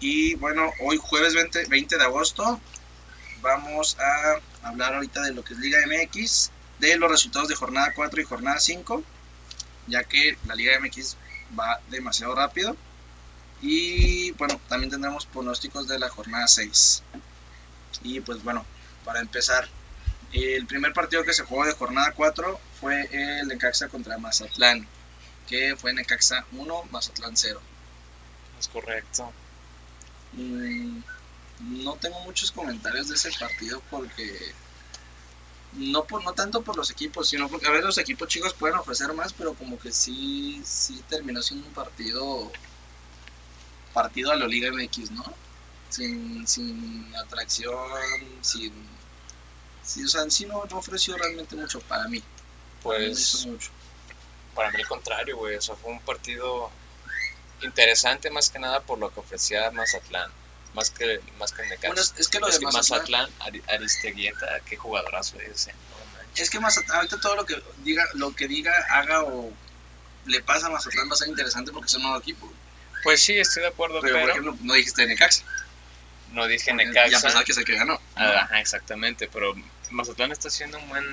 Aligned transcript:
Y 0.00 0.34
bueno, 0.36 0.72
hoy 0.80 0.96
jueves 0.96 1.34
20, 1.34 1.66
20 1.66 1.98
de 1.98 2.04
agosto 2.04 2.58
vamos 3.42 3.98
a 3.98 4.68
hablar 4.68 4.94
ahorita 4.94 5.20
de 5.22 5.32
lo 5.32 5.44
que 5.44 5.52
es 5.52 5.60
Liga 5.60 5.78
MX, 5.86 6.50
de 6.78 6.96
los 6.96 7.10
resultados 7.10 7.48
de 7.48 7.54
jornada 7.54 7.92
4 7.94 8.20
y 8.20 8.24
jornada 8.24 8.58
5, 8.58 9.02
ya 9.88 10.04
que 10.04 10.38
la 10.46 10.54
Liga 10.54 10.78
MX 10.80 11.16
va 11.58 11.80
demasiado 11.90 12.34
rápido. 12.34 12.76
Y 13.60 14.30
bueno, 14.32 14.58
también 14.68 14.90
tendremos 14.90 15.26
pronósticos 15.26 15.86
de 15.86 15.98
la 15.98 16.08
jornada 16.08 16.48
6. 16.48 17.02
Y 18.02 18.20
pues 18.20 18.42
bueno, 18.42 18.64
para 19.04 19.20
empezar, 19.20 19.68
el 20.32 20.66
primer 20.66 20.94
partido 20.94 21.24
que 21.24 21.34
se 21.34 21.44
jugó 21.44 21.66
de 21.66 21.72
jornada 21.72 22.12
4 22.12 22.58
fue 22.80 23.08
el 23.12 23.48
Necaxa 23.48 23.88
contra 23.88 24.16
Mazatlán, 24.16 24.86
que 25.46 25.76
fue 25.76 25.92
Necaxa 25.92 26.46
1, 26.52 26.84
Mazatlán 26.90 27.36
0. 27.36 27.60
Es 28.58 28.68
correcto. 28.68 29.30
Mm, 30.32 31.00
no 31.82 31.94
tengo 31.96 32.20
muchos 32.20 32.52
comentarios 32.52 33.08
de 33.08 33.14
ese 33.16 33.30
partido 33.38 33.82
porque 33.90 34.54
no 35.72 36.04
por 36.04 36.24
no 36.24 36.32
tanto 36.34 36.62
por 36.62 36.76
los 36.76 36.90
equipos, 36.90 37.28
sino 37.28 37.48
porque 37.48 37.66
a 37.66 37.70
veces 37.70 37.86
los 37.86 37.98
equipos 37.98 38.28
chicos 38.28 38.54
pueden 38.54 38.76
ofrecer 38.78 39.12
más, 39.14 39.32
pero 39.32 39.54
como 39.54 39.78
que 39.78 39.92
sí 39.92 40.60
sí 40.64 41.02
terminó 41.08 41.42
siendo 41.42 41.66
un 41.68 41.74
partido 41.74 42.50
partido 43.92 44.30
a 44.32 44.36
la 44.36 44.46
Liga 44.46 44.70
MX, 44.72 45.10
¿no? 45.12 45.24
Sin, 45.88 46.46
sin 46.46 47.12
atracción, 47.16 47.74
sin 48.42 48.72
sí, 49.82 50.04
o 50.04 50.08
sea, 50.08 50.28
sí 50.30 50.46
no, 50.46 50.64
no 50.70 50.78
ofreció 50.78 51.16
realmente 51.16 51.56
mucho 51.56 51.80
para 51.80 52.08
mí. 52.08 52.22
Para 52.82 52.98
mí 53.00 53.06
Pues 53.06 53.46
mucho. 53.46 53.70
para 54.54 54.70
mí 54.70 54.80
al 54.80 54.88
contrario, 54.88 55.36
güey. 55.36 55.56
O 55.56 55.60
sea, 55.60 55.74
fue 55.76 55.90
un 55.92 56.00
partido 56.00 56.70
interesante 57.62 58.30
más 58.30 58.50
que 58.50 58.58
nada 58.58 58.80
por 58.80 58.98
lo 58.98 59.12
que 59.12 59.20
ofrecía 59.20 59.70
Mazatlán. 59.70 60.30
Más 60.74 60.90
que, 60.90 61.20
más 61.38 61.50
que 61.52 61.62
Necaxa. 61.62 61.88
Bueno, 61.88 62.00
es, 62.16 62.28
que 62.28 62.38
lo 62.38 62.46
Es 62.48 62.54
de 62.54 62.60
que 62.60 62.66
Mazatlán, 62.66 63.28
Mazatlán, 63.28 63.30
Ari- 63.40 63.74
Aristeguieta, 63.74 64.60
qué 64.68 64.76
jugadorazo 64.76 65.36
ese. 65.40 65.72
Manches. 66.16 66.44
es 66.44 66.50
que 66.50 66.60
Mazatlán, 66.60 66.96
ahorita 66.98 67.20
todo 67.20 67.34
lo 67.34 67.44
que 67.44 67.60
diga, 67.78 68.04
lo 68.14 68.34
que 68.36 68.46
diga, 68.46 68.72
haga 68.90 69.24
o 69.24 69.52
le 70.26 70.42
pasa 70.42 70.66
a 70.66 70.70
Mazatlán 70.70 71.08
va 71.10 71.14
a 71.14 71.16
ser 71.16 71.28
interesante 71.28 71.72
porque 71.72 71.86
es 71.86 71.94
un 71.94 72.02
nuevo 72.02 72.18
equipo. 72.18 72.52
Pues 73.02 73.20
sí, 73.22 73.36
estoy 73.38 73.62
de 73.62 73.68
acuerdo, 73.70 74.00
Pero, 74.00 74.14
pero, 74.14 74.20
por 74.26 74.30
ejemplo, 74.30 74.56
no 74.62 74.74
dijiste 74.74 75.06
Necaxa. 75.06 75.42
no 76.32 76.46
dije 76.46 76.70
porque 76.70 76.84
Ya 76.84 77.04
Necaxa. 77.06 77.20
pensaba 77.26 77.44
que 77.44 77.50
es 77.52 77.58
el 77.58 77.64
que 77.64 77.74
ganó. 77.74 78.00
Ah, 78.14 78.42
Ajá, 78.44 78.60
exactamente, 78.60 79.26
pero 79.26 79.54
Mazatlán 79.90 80.32
está 80.32 80.48
haciendo 80.48 80.78
un 80.78 80.88
buen, 80.88 81.04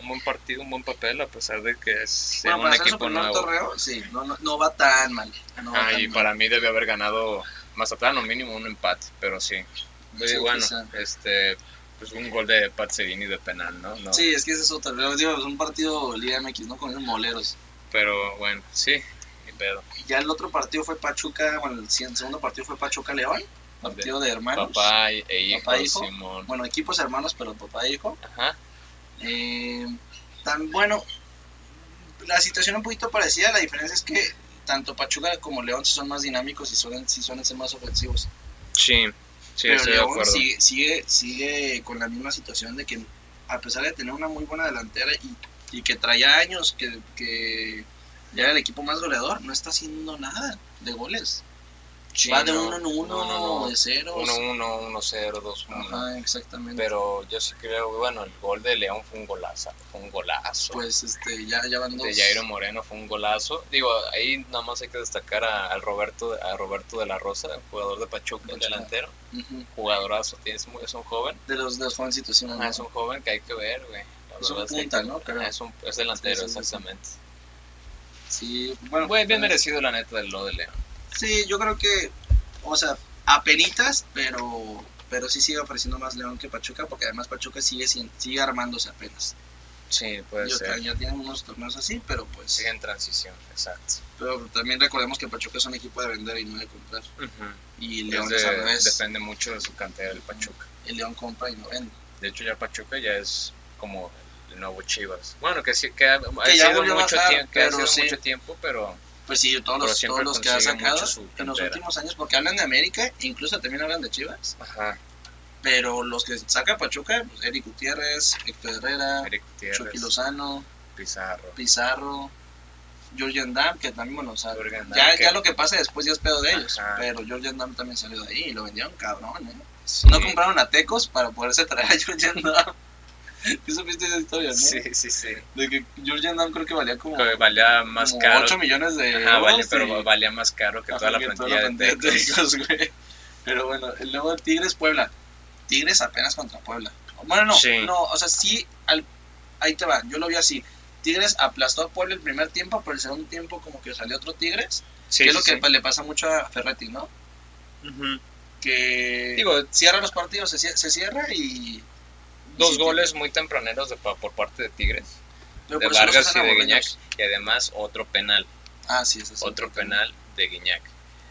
un 0.00 0.08
buen 0.08 0.20
partido, 0.22 0.62
un 0.62 0.70
buen 0.70 0.82
papel, 0.82 1.20
a 1.20 1.26
pesar 1.26 1.62
de 1.62 1.76
que 1.76 2.02
es 2.02 2.40
Bueno, 2.44 2.56
un 2.58 2.62
para 2.62 2.74
hacer 2.74 2.88
su 2.88 2.94
equipo 2.94 3.06
primer 3.06 3.22
nuevo. 3.24 3.40
torneo, 3.40 3.78
sí, 3.78 4.02
no, 4.12 4.24
no, 4.24 4.36
no 4.40 4.58
va 4.58 4.74
tan 4.74 5.12
mal. 5.12 5.32
No 5.62 5.72
va 5.72 5.78
Ah, 5.86 5.90
tan 5.92 6.00
y 6.00 6.08
mal. 6.08 6.14
para 6.14 6.34
mí 6.34 6.48
debió 6.48 6.68
haber 6.70 6.86
ganado 6.86 7.42
Mazatlán 7.76 8.16
o 8.18 8.22
mínimo 8.22 8.54
un 8.56 8.66
empate, 8.66 9.06
pero 9.20 9.40
sí. 9.40 9.56
Y 10.18 10.28
Sí, 10.28 10.36
bueno, 10.38 10.58
quizá. 10.60 10.84
este, 10.94 11.56
pues 11.98 12.12
un 12.12 12.28
gol 12.30 12.46
de 12.46 12.70
Pazzerini 12.70 13.26
de 13.26 13.38
penal, 13.38 13.80
¿no? 13.80 13.94
no 13.96 14.12
Sí, 14.12 14.34
es 14.34 14.44
que 14.44 14.52
ese 14.52 14.62
es 14.62 14.70
otro. 14.70 14.94
Pero, 14.94 15.16
digo, 15.16 15.32
es 15.36 15.44
un 15.44 15.56
partido 15.56 16.16
Liga 16.16 16.40
MX, 16.40 16.60
¿no? 16.66 16.76
Con 16.76 16.90
esos 16.90 17.02
moleros. 17.02 17.56
Pero 17.90 18.36
bueno, 18.38 18.62
sí, 18.72 18.96
ni 19.46 19.52
pedo. 19.52 19.82
Y 19.98 20.04
ya 20.04 20.18
el 20.18 20.28
otro 20.30 20.50
partido 20.50 20.82
fue 20.84 20.96
Pachuca, 20.96 21.58
bueno, 21.60 21.80
el 21.80 21.88
segundo 21.90 22.40
partido 22.40 22.64
fue 22.66 22.76
Pachuca 22.76 23.14
León, 23.14 23.42
partido 23.82 24.20
de 24.20 24.30
hermanos. 24.30 24.68
Papá 24.68 25.10
e 25.12 25.24
e 25.28 25.40
hijo, 25.42 25.64
Papá, 25.64 25.78
hijo. 25.78 26.04
Simón. 26.04 26.46
Bueno, 26.46 26.64
equipos 26.64 26.98
hermanos, 26.98 27.34
pero 27.36 27.54
papá 27.54 27.84
e 27.86 27.92
hijo. 27.92 28.16
Ajá, 28.22 28.56
Eh, 29.20 29.86
tan 30.44 30.70
bueno, 30.70 31.04
la 32.26 32.40
situación 32.40 32.76
un 32.76 32.82
poquito 32.82 33.10
parecida, 33.10 33.52
la 33.52 33.58
diferencia 33.58 33.94
es 33.94 34.02
que 34.02 34.20
tanto 34.64 34.94
Pachuca 34.96 35.36
como 35.38 35.62
León 35.62 35.84
sí 35.84 35.92
son 35.92 36.08
más 36.08 36.22
dinámicos 36.22 36.70
y 36.72 36.76
suelen, 36.76 37.08
sí 37.08 37.22
suelen 37.22 37.44
ser 37.44 37.56
más 37.56 37.74
ofensivos. 37.74 38.28
sí, 38.72 39.04
sí, 39.54 39.62
Pero 39.68 39.74
estoy 39.76 39.92
de 39.92 39.98
León 39.98 40.10
acuerdo. 40.10 40.32
sigue, 40.32 40.60
sigue, 40.60 41.04
sigue 41.06 41.82
con 41.84 41.98
la 41.98 42.08
misma 42.08 42.30
situación 42.32 42.76
de 42.76 42.84
que 42.86 43.00
a 43.48 43.60
pesar 43.60 43.82
de 43.82 43.92
tener 43.92 44.12
una 44.14 44.28
muy 44.28 44.44
buena 44.44 44.64
delantera 44.66 45.10
y, 45.22 45.76
y 45.78 45.82
que 45.82 45.96
traía 45.96 46.38
años 46.38 46.74
que, 46.78 47.00
que 47.16 47.84
ya 48.34 48.44
era 48.44 48.52
el 48.52 48.58
equipo 48.58 48.82
más 48.82 48.98
goleador, 49.00 49.40
no 49.42 49.52
está 49.52 49.70
haciendo 49.70 50.16
nada 50.18 50.58
de 50.80 50.92
goles. 50.92 51.42
Sí, 52.14 52.30
Va 52.30 52.44
de 52.44 52.52
no, 52.52 52.66
1 52.66 52.76
en 52.76 52.86
1, 52.86 53.06
no, 53.08 53.24
no, 53.26 53.60
no. 53.60 53.68
de 53.68 53.74
0. 53.76 54.14
1-1, 54.18 54.92
1-0, 54.92 55.32
2-1. 55.40 55.86
Ajá, 55.86 56.18
exactamente. 56.18 56.82
Pero 56.82 57.26
yo 57.28 57.40
sí 57.40 57.54
creo, 57.58 57.90
que, 57.90 57.96
bueno, 57.96 58.22
el 58.24 58.32
gol 58.42 58.62
de 58.62 58.76
León 58.76 59.02
fue 59.08 59.18
un 59.20 59.26
golazo, 59.26 59.70
fue 59.90 60.00
un 60.02 60.10
golazo. 60.10 60.74
pues 60.74 61.02
este, 61.04 61.46
ya, 61.46 61.62
ya 61.70 61.78
van 61.78 61.96
dos. 61.96 62.06
de 62.06 62.14
Jairo 62.14 62.44
Moreno 62.44 62.82
fue 62.82 62.98
un 62.98 63.06
golazo. 63.08 63.64
Digo, 63.70 63.88
ahí 64.12 64.44
nada 64.50 64.62
más 64.62 64.82
hay 64.82 64.88
que 64.88 64.98
destacar 64.98 65.42
a, 65.44 65.68
al 65.68 65.80
Roberto, 65.80 66.36
a 66.42 66.54
Roberto 66.58 66.98
de 67.00 67.06
la 67.06 67.18
Rosa, 67.18 67.48
el 67.54 67.62
jugador 67.70 67.98
de 67.98 68.06
Pachuca, 68.06 68.44
el 68.44 68.58
Pachuca. 68.58 68.66
delantero. 68.68 69.08
Ujú. 69.32 69.64
Jugadorazo, 69.74 70.36
es, 70.44 70.68
muy- 70.68 70.82
es 70.84 70.92
un 70.92 71.04
joven. 71.04 71.38
De 71.46 71.56
los, 71.56 71.78
de 71.78 71.84
los 71.86 71.96
jovencitos, 71.96 72.36
sí, 72.36 72.44
¿no? 72.44 72.54
Ajá, 72.54 72.68
es 72.68 72.78
un 72.78 72.86
joven 72.90 73.22
que 73.22 73.30
hay 73.30 73.40
que 73.40 73.54
ver, 73.54 73.82
güey. 73.88 74.02
Es 74.38 74.50
un 74.50 74.66
punta, 74.66 75.00
que- 75.00 75.06
¿no? 75.08 75.18
Creo. 75.20 75.40
Ajá, 75.40 75.48
Es, 75.48 75.60
un, 75.62 75.72
es 75.82 75.96
delantero, 75.96 76.42
Sí, 76.42 76.48
sí, 76.50 76.58
exactamente. 76.58 77.08
Sí, 78.28 78.74
bueno. 78.90 79.08
Güey, 79.08 79.26
bien 79.26 79.40
merecido 79.40 79.80
la 79.80 79.90
neta 79.92 80.16
de 80.16 80.28
lo 80.28 80.44
de 80.44 80.52
León. 80.52 80.74
Sí, 81.18 81.44
yo 81.48 81.58
creo 81.58 81.76
que, 81.78 82.10
o 82.64 82.76
sea, 82.76 82.96
apenitas, 83.26 84.04
pero 84.14 84.84
pero 85.10 85.28
sí 85.28 85.42
sigue 85.42 85.58
ofreciendo 85.58 85.98
más 85.98 86.14
León 86.16 86.38
que 86.38 86.48
Pachuca, 86.48 86.86
porque 86.86 87.04
además 87.04 87.28
Pachuca 87.28 87.60
sigue 87.60 87.86
sigue 87.86 88.40
armándose 88.40 88.88
apenas. 88.88 89.34
Sí, 89.90 90.22
puede 90.30 90.48
Yo- 90.48 90.56
ser. 90.56 90.80
ya 90.80 90.94
tienen 90.94 91.20
unos 91.20 91.44
torneos 91.44 91.76
así, 91.76 92.00
pero 92.06 92.24
pues 92.24 92.50
Sigue 92.50 92.70
en 92.70 92.80
transición, 92.80 93.34
exacto. 93.50 93.96
pero 94.18 94.38
también 94.54 94.80
recordemos 94.80 95.18
que 95.18 95.28
Pachuca 95.28 95.58
es 95.58 95.66
un 95.66 95.74
equipo 95.74 96.00
de 96.00 96.08
vender 96.08 96.38
y 96.38 96.46
no 96.46 96.58
de 96.58 96.66
comprar. 96.66 97.02
Y 97.78 98.04
León 98.04 98.26
de- 98.30 98.36
es 98.36 98.44
al 98.46 98.56
revés. 98.56 98.84
depende 98.84 99.18
mucho 99.18 99.52
de 99.52 99.60
su 99.60 99.74
cantera 99.74 100.12
el 100.12 100.20
Pachuca. 100.22 100.64
El 100.86 100.96
León 100.96 101.12
compra 101.12 101.50
y 101.50 101.56
no 101.56 101.68
vende. 101.68 101.92
De 102.22 102.28
hecho, 102.28 102.42
ya 102.42 102.56
Pachuca 102.56 102.98
ya 102.98 103.12
es 103.12 103.52
como 103.76 104.10
el 104.50 104.60
nuevo 104.60 104.80
Chivas. 104.80 105.36
Bueno, 105.42 105.62
que 105.62 105.74
sí, 105.74 105.90
que 105.92 106.08
ha, 106.08 106.18
Que 106.20 106.52
sido 106.56 106.72
volvió 106.74 106.94
a 106.96 107.02
mucho 107.02 107.16
bajar, 107.16 107.28
tiempo, 107.30 107.52
que 107.52 107.60
ha 107.62 107.64
pero 107.66 107.76
sido 107.76 107.86
sí. 107.86 108.02
mucho 108.04 108.18
tiempo, 108.18 108.56
pero 108.62 108.96
Pues 109.26 109.40
sí, 109.40 109.60
todos 109.62 109.78
los, 109.78 110.00
todos 110.00 110.24
los 110.24 110.40
que 110.40 110.50
ha 110.50 110.60
sacado 110.60 111.04
en 111.38 111.46
los 111.46 111.60
últimos 111.60 111.96
años, 111.96 112.14
porque 112.14 112.36
hablan 112.36 112.56
de 112.56 112.62
América, 112.62 113.12
incluso 113.20 113.60
también 113.60 113.82
hablan 113.82 114.00
de 114.00 114.10
Chivas, 114.10 114.56
ajá, 114.60 114.98
pero 115.62 116.02
los 116.02 116.24
que 116.24 116.36
saca 116.38 116.76
Pachuca, 116.76 117.24
pues 117.28 117.44
Eric 117.44 117.64
Gutiérrez, 117.64 118.36
Héctor 118.46 118.72
Herrera, 118.72 119.22
Eric 119.26 119.42
Chucky 119.72 119.98
Lozano, 119.98 120.64
Pizarro. 120.96 121.50
Pizarro, 121.54 122.30
Georgian 123.16 123.54
Dam, 123.54 123.78
que 123.78 123.92
también, 123.92 124.16
bueno, 124.16 124.32
o 124.32 124.36
sea, 124.36 124.54
Jürgen 124.54 124.88
Damm, 124.88 124.98
ya, 124.98 125.16
ya 125.18 125.32
lo 125.32 125.42
que 125.42 125.54
pase 125.54 125.76
después 125.76 126.04
ya 126.04 126.12
es 126.12 126.18
pedo 126.18 126.42
de 126.42 126.52
ellos, 126.52 126.78
Ajá. 126.78 126.96
pero 126.98 127.24
Georgian 127.24 127.56
Dam 127.56 127.74
también 127.74 127.96
salió 127.96 128.20
de 128.22 128.28
ahí 128.28 128.44
y 128.46 128.52
lo 128.52 128.64
vendieron 128.64 128.92
cabrón, 128.96 129.48
¿eh? 129.48 129.54
Sí, 129.84 130.08
No 130.08 130.20
compraron 130.20 130.58
a 130.58 130.70
Tecos 130.70 131.08
para 131.08 131.30
poderse 131.30 131.64
traer 131.64 131.86
a 131.86 131.98
Georgian 131.98 132.42
Dam. 132.42 132.74
¿Qué 133.66 133.72
supiste 133.74 134.06
esa 134.06 134.18
historia, 134.18 134.50
no? 134.50 134.54
Sí, 134.56 134.80
sí, 134.94 135.10
sí. 135.10 135.28
De 135.54 135.68
que 135.68 135.84
Georgian 136.04 136.36
Dam 136.36 136.52
creo 136.52 136.66
que 136.66 136.74
valía 136.74 136.96
como, 136.98 137.16
Que 137.16 137.34
valía 137.34 137.84
más 137.84 138.10
como 138.10 138.22
caro. 138.22 138.44
8 138.44 138.58
millones 138.58 138.96
de 138.96 139.16
Ajá, 139.26 139.38
vale, 139.38 139.54
euros 139.56 139.68
pero 139.70 140.00
y- 140.00 140.02
valía 140.02 140.30
más 140.30 140.50
caro 140.52 140.82
que 140.82 140.92
Ajá, 140.92 140.98
toda 140.98 141.10
la 141.12 141.18
plantilla 141.18 141.68
de. 141.70 141.96
Tecos, 141.96 142.54
güey. 142.56 142.90
Pero 143.44 143.66
bueno, 143.66 143.92
luego 144.12 144.36
Tigres 144.36 144.74
Puebla. 144.74 145.10
Tigres 145.66 146.00
apenas 146.02 146.34
contra 146.34 146.58
Puebla. 146.60 146.92
Bueno, 147.24 147.44
no, 147.46 147.54
Sí. 147.54 147.78
no, 147.86 147.96
o 148.02 148.16
sea, 148.16 148.28
sí, 148.28 148.66
al- 148.86 149.04
ahí 149.60 149.74
te 149.74 149.84
va, 149.86 150.02
yo 150.06 150.18
lo 150.18 150.26
vi 150.28 150.34
así. 150.36 150.64
Tigres 151.02 151.36
aplastó 151.40 151.82
a 151.82 151.88
Puebla 151.88 152.14
el 152.14 152.20
primer 152.20 152.48
tiempo, 152.50 152.80
pero 152.84 152.94
el 152.94 153.00
segundo 153.00 153.24
tiempo 153.28 153.60
como 153.60 153.80
que 153.82 153.94
salió 153.94 154.16
otro 154.16 154.32
Tigres. 154.34 154.82
Sí, 155.08 155.24
que 155.24 155.30
es 155.30 155.36
sí, 155.44 155.50
lo 155.52 155.60
que 155.60 155.68
le 155.70 155.80
pasa 155.80 156.02
mucho 156.04 156.28
a 156.28 156.48
Ferretti, 156.48 156.88
¿no? 156.88 157.08
Ujú. 157.84 158.20
Que 158.60 159.34
Digo, 159.36 159.60
cierra 159.70 160.00
los 160.00 160.12
partidos, 160.12 160.50
se, 160.50 160.58
se 160.58 160.90
cierra 160.90 161.26
y... 161.34 161.82
Dos 162.56 162.78
goles 162.78 163.14
muy 163.14 163.30
tempraneros 163.30 163.88
de, 163.88 163.96
por 163.96 164.32
parte 164.32 164.62
de 164.64 164.68
Tigres, 164.70 165.16
pero 165.68 165.80
de 165.80 165.86
los 165.86 165.98
Vargas 165.98 166.34
y 166.36 166.38
de. 166.40 166.54
Guiñac, 166.54 166.84
y 167.18 167.22
además 167.22 167.72
otro 167.74 168.04
penal, 168.06 168.46
Ah, 168.88 169.04
sí, 169.04 169.20
eso 169.20 169.36
sí. 169.36 169.44
otro 169.46 169.70
penal 169.70 170.12
de 170.36 170.46
Guiñac. 170.48 170.82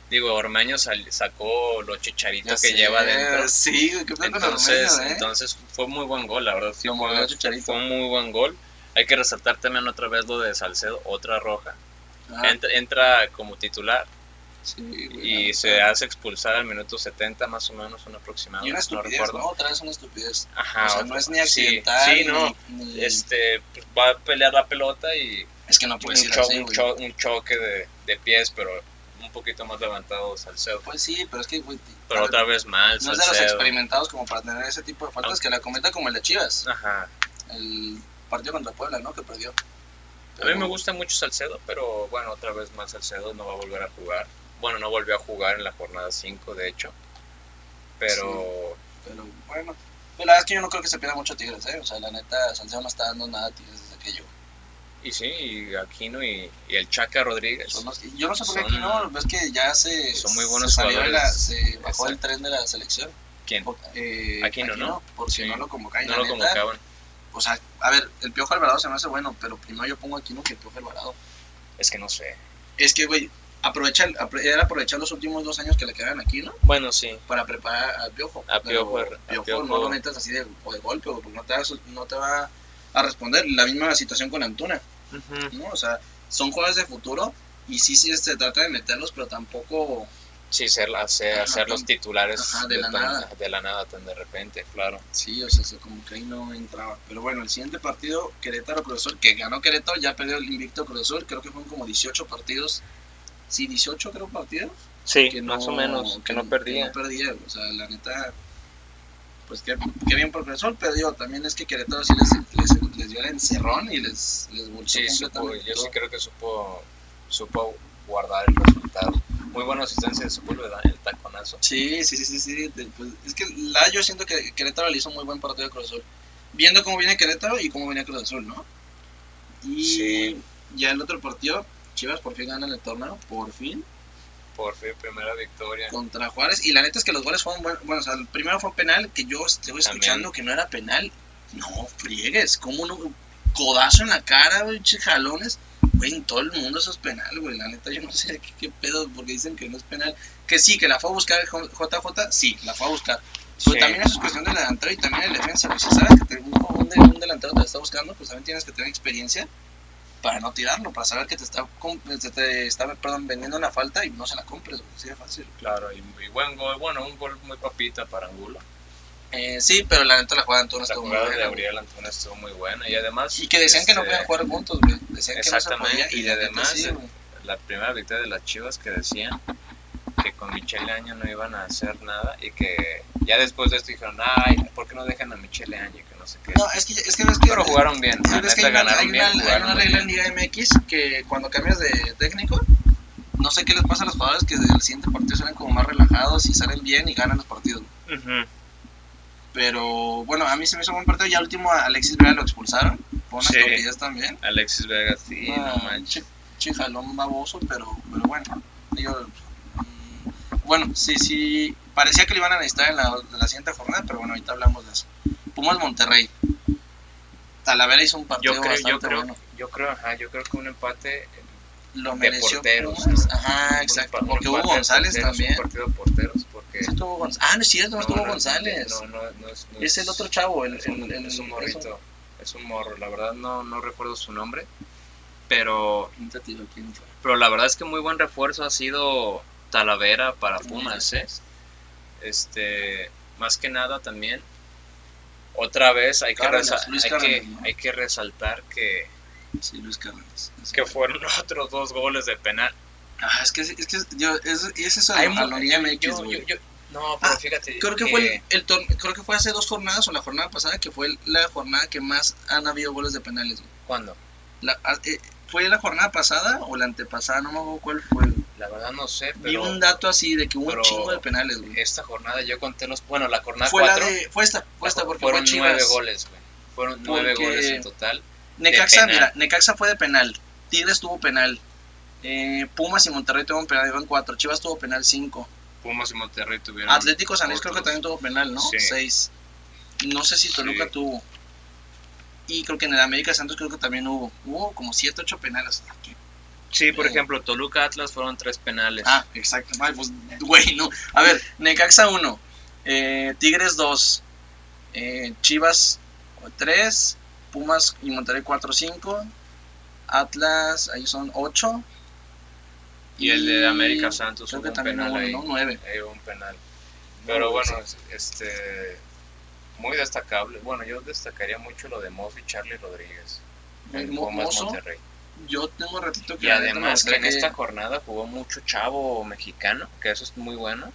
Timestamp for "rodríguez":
57.23-57.73, 322.77-323.39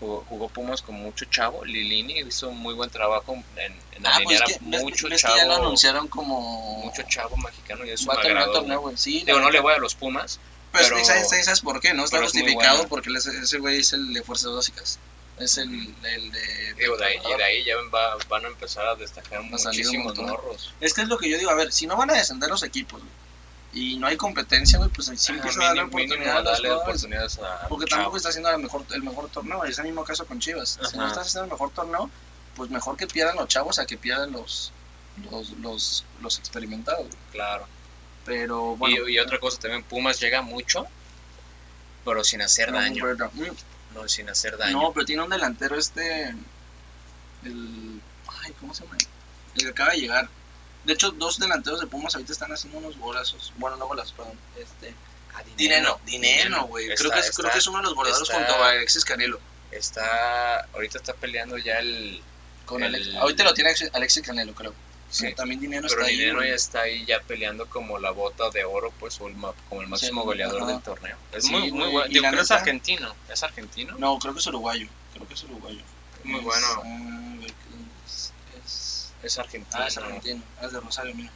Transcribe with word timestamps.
Jugó, 0.00 0.24
jugó 0.28 0.48
Pumas 0.48 0.82
con 0.82 0.96
mucho 0.96 1.24
chavo. 1.26 1.64
Lilini 1.64 2.20
hizo 2.20 2.48
un 2.48 2.58
muy 2.58 2.74
buen 2.74 2.90
trabajo 2.90 3.34
en, 3.56 3.72
en 3.92 4.06
Ah, 4.06 4.18
pues 4.24 4.40
es 4.40 4.58
que, 4.58 4.60
mucho 4.64 5.08
ves 5.08 5.22
que 5.22 5.28
ya 5.28 5.44
lo 5.44 5.52
chavo. 5.54 5.64
anunciaron 5.66 6.08
como... 6.08 6.40
Mucho 6.84 7.02
chavo 7.02 7.36
mexicano 7.36 7.84
y 7.84 7.90
eso 7.90 8.06
Va 8.08 8.14
a 8.14 8.16
me 8.22 8.28
agradó. 8.30 8.52
torneo. 8.52 8.92
Sí, 8.96 9.22
Digo, 9.24 9.38
no 9.38 9.50
le 9.50 9.60
voy 9.60 9.74
a 9.74 9.78
los 9.78 9.94
Pumas, 9.94 10.40
Pues, 10.72 10.84
Pero- 10.88 11.04
¿sabes, 11.04 11.28
sabes- 11.28 11.60
por 11.60 11.80
qué? 11.80 11.92
¿no? 11.92 12.02
Está 12.04 12.16
es 12.16 12.22
justificado 12.24 12.76
bueno. 12.78 12.88
porque 12.88 13.10
es- 13.10 13.26
ese 13.26 13.58
güey 13.58 13.78
es 13.80 13.92
el 13.92 14.12
de 14.14 14.22
fuerzas 14.22 14.52
básicas. 14.54 14.98
Es 15.38 15.56
el, 15.58 15.94
el 16.04 16.30
de... 16.32 16.74
Digo, 16.74 16.96
de 16.96 17.04
ahí, 17.06 17.16
y 17.24 17.36
de 17.36 17.44
ahí 17.44 17.64
ya 17.64 17.74
va- 17.92 18.16
van 18.28 18.44
a 18.44 18.48
empezar 18.48 18.86
a 18.86 18.94
destacar 18.94 19.38
Va 19.40 19.44
un 19.44 19.50
muchísimos 19.50 20.04
montón. 20.06 20.26
morros. 20.26 20.72
Es 20.80 20.94
que 20.94 21.02
es 21.02 21.08
lo 21.08 21.18
que 21.18 21.28
yo 21.30 21.38
digo, 21.38 21.50
a 21.50 21.54
ver, 21.54 21.72
si 21.72 21.86
no 21.86 21.96
van 21.96 22.10
a 22.10 22.14
descender 22.14 22.48
los 22.50 22.62
equipos, 22.62 23.00
güey, 23.00 23.12
y 23.74 23.96
no 23.96 24.06
hay 24.06 24.18
competencia, 24.18 24.76
güey, 24.78 24.90
pues 24.90 25.06
sí 25.06 25.32
Ajá, 25.32 25.34
empieza 25.38 25.60
a 25.62 25.64
darle 26.42 26.68
a 26.68 26.76
oportunidades 26.76 27.38
a 27.38 27.66
Porque 27.68 27.86
tampoco 27.86 28.18
está 28.18 28.28
haciendo 28.28 28.50
el 28.50 28.58
mejor, 28.58 28.84
el 28.90 29.02
mejor 29.02 29.30
torneo. 29.30 29.64
Es 29.64 29.78
el 29.78 29.86
mismo 29.86 30.04
caso 30.04 30.26
con 30.26 30.38
Chivas. 30.40 30.78
Si 30.90 30.96
no 30.98 31.06
estás 31.08 31.26
haciendo 31.28 31.44
el 31.46 31.50
mejor 31.50 31.70
torneo, 31.70 32.10
pues 32.54 32.68
mejor 32.68 32.98
que 32.98 33.06
pierdan 33.06 33.36
los 33.36 33.48
chavos 33.48 33.78
a 33.78 33.86
que 33.86 33.96
pierdan 33.96 34.30
los, 34.32 34.72
los, 35.30 35.50
los, 35.60 36.04
los 36.20 36.38
experimentados. 36.38 37.06
güey. 37.06 37.18
Claro. 37.32 37.66
Pero 38.26 38.76
bueno. 38.76 39.08
y, 39.08 39.14
y 39.14 39.18
otra 39.18 39.40
cosa 39.40 39.58
también, 39.58 39.82
Pumas 39.84 40.20
llega 40.20 40.42
mucho, 40.42 40.84
pero 42.04 42.22
sin 42.24 42.42
hacer 42.42 42.70
no, 42.72 42.78
daño. 42.78 43.04
verdad. 43.06 43.30
No, 43.94 44.08
sin 44.08 44.28
hacer 44.30 44.56
daño. 44.56 44.80
No, 44.80 44.92
pero 44.92 45.04
tiene 45.06 45.22
un 45.22 45.30
delantero 45.30 45.76
este. 45.78 46.34
El. 47.44 48.00
Ay, 48.44 48.52
¿cómo 48.60 48.74
se 48.74 48.84
llama? 48.84 48.96
El 49.54 49.62
que 49.64 49.68
acaba 49.68 49.90
de 49.92 49.98
llegar. 50.00 50.28
De 50.84 50.92
hecho, 50.94 51.10
dos 51.12 51.38
delanteros 51.38 51.80
de 51.80 51.86
Pumas 51.86 52.14
ahorita 52.14 52.32
están 52.32 52.52
haciendo 52.52 52.78
unos 52.78 52.96
golazos. 52.98 53.52
Bueno, 53.56 53.76
no 53.76 53.86
golazos, 53.86 54.12
perdón. 54.12 54.38
Este. 54.58 54.94
Ah, 55.34 55.42
Dinero, 55.56 55.98
dinero, 56.04 56.64
güey. 56.66 56.94
Creo, 56.94 57.10
que 57.10 57.20
es, 57.20 57.34
creo 57.36 57.50
que 57.50 57.58
es 57.58 57.66
uno 57.66 57.78
de 57.78 57.84
los 57.84 57.94
goleadores 57.94 58.28
está- 58.28 58.38
junto 58.44 58.62
a 58.64 58.70
Alexis 58.70 59.04
Canelo. 59.04 59.40
Está, 59.70 60.60
ahorita 60.74 60.98
está 60.98 61.14
peleando 61.14 61.56
ya 61.56 61.78
el... 61.78 62.20
Con 62.66 62.82
el- 62.84 62.94
Alex- 62.94 63.16
Ahorita 63.16 63.44
lo 63.44 63.54
tiene 63.54 63.72
Alexis 63.94 64.22
Canelo, 64.22 64.54
creo. 64.54 64.74
Sí, 65.12 65.24
Pero 65.24 65.36
también 65.36 65.60
dinero 65.60 65.86
pero 65.88 66.00
está 66.00 66.10
ahí. 66.10 66.16
Dinero 66.16 66.36
güey. 66.38 66.48
ya 66.48 66.54
está 66.54 66.80
ahí 66.80 67.04
ya 67.04 67.20
peleando 67.20 67.66
como 67.68 67.98
la 67.98 68.10
bota 68.12 68.48
de 68.50 68.64
oro, 68.64 68.92
pues, 68.98 69.20
o 69.20 69.28
el 69.28 69.34
como 69.68 69.82
el 69.82 69.88
máximo 69.88 70.22
Sí, 70.22 70.26
goleador 70.26 70.62
ajá. 70.62 70.72
del 70.72 70.80
torneo. 70.82 71.16
Es 71.32 71.44
Sí, 71.44 71.50
muy, 71.52 71.70
muy 71.70 71.88
bueno. 71.90 72.10
y 72.10 72.14
la 72.20 72.28
creo 72.30 72.40
que 72.40 72.44
es 72.44 72.50
argentino. 72.50 73.14
¿Es 73.30 73.42
argentino? 73.42 73.94
No, 73.98 74.18
creo 74.18 74.32
que 74.32 74.40
es 74.40 74.46
uruguayo. 74.46 74.86
Creo 75.12 75.28
que 75.28 75.34
es 75.34 75.44
uruguayo. 75.44 75.82
Muy 76.24 76.38
Es, 76.38 76.44
bueno. 76.44 76.66
ah, 76.82 77.36
ver, 77.40 77.52
es, 78.06 78.32
es- 78.64 79.12
Es 79.22 79.38
argentino. 79.38 79.82
ah, 79.82 79.86
es 79.86 79.98
argentino. 79.98 80.42
Ah, 80.60 80.66
es 80.66 80.72
de 80.72 80.80
Rosario, 80.80 81.14
mira. 81.14 81.30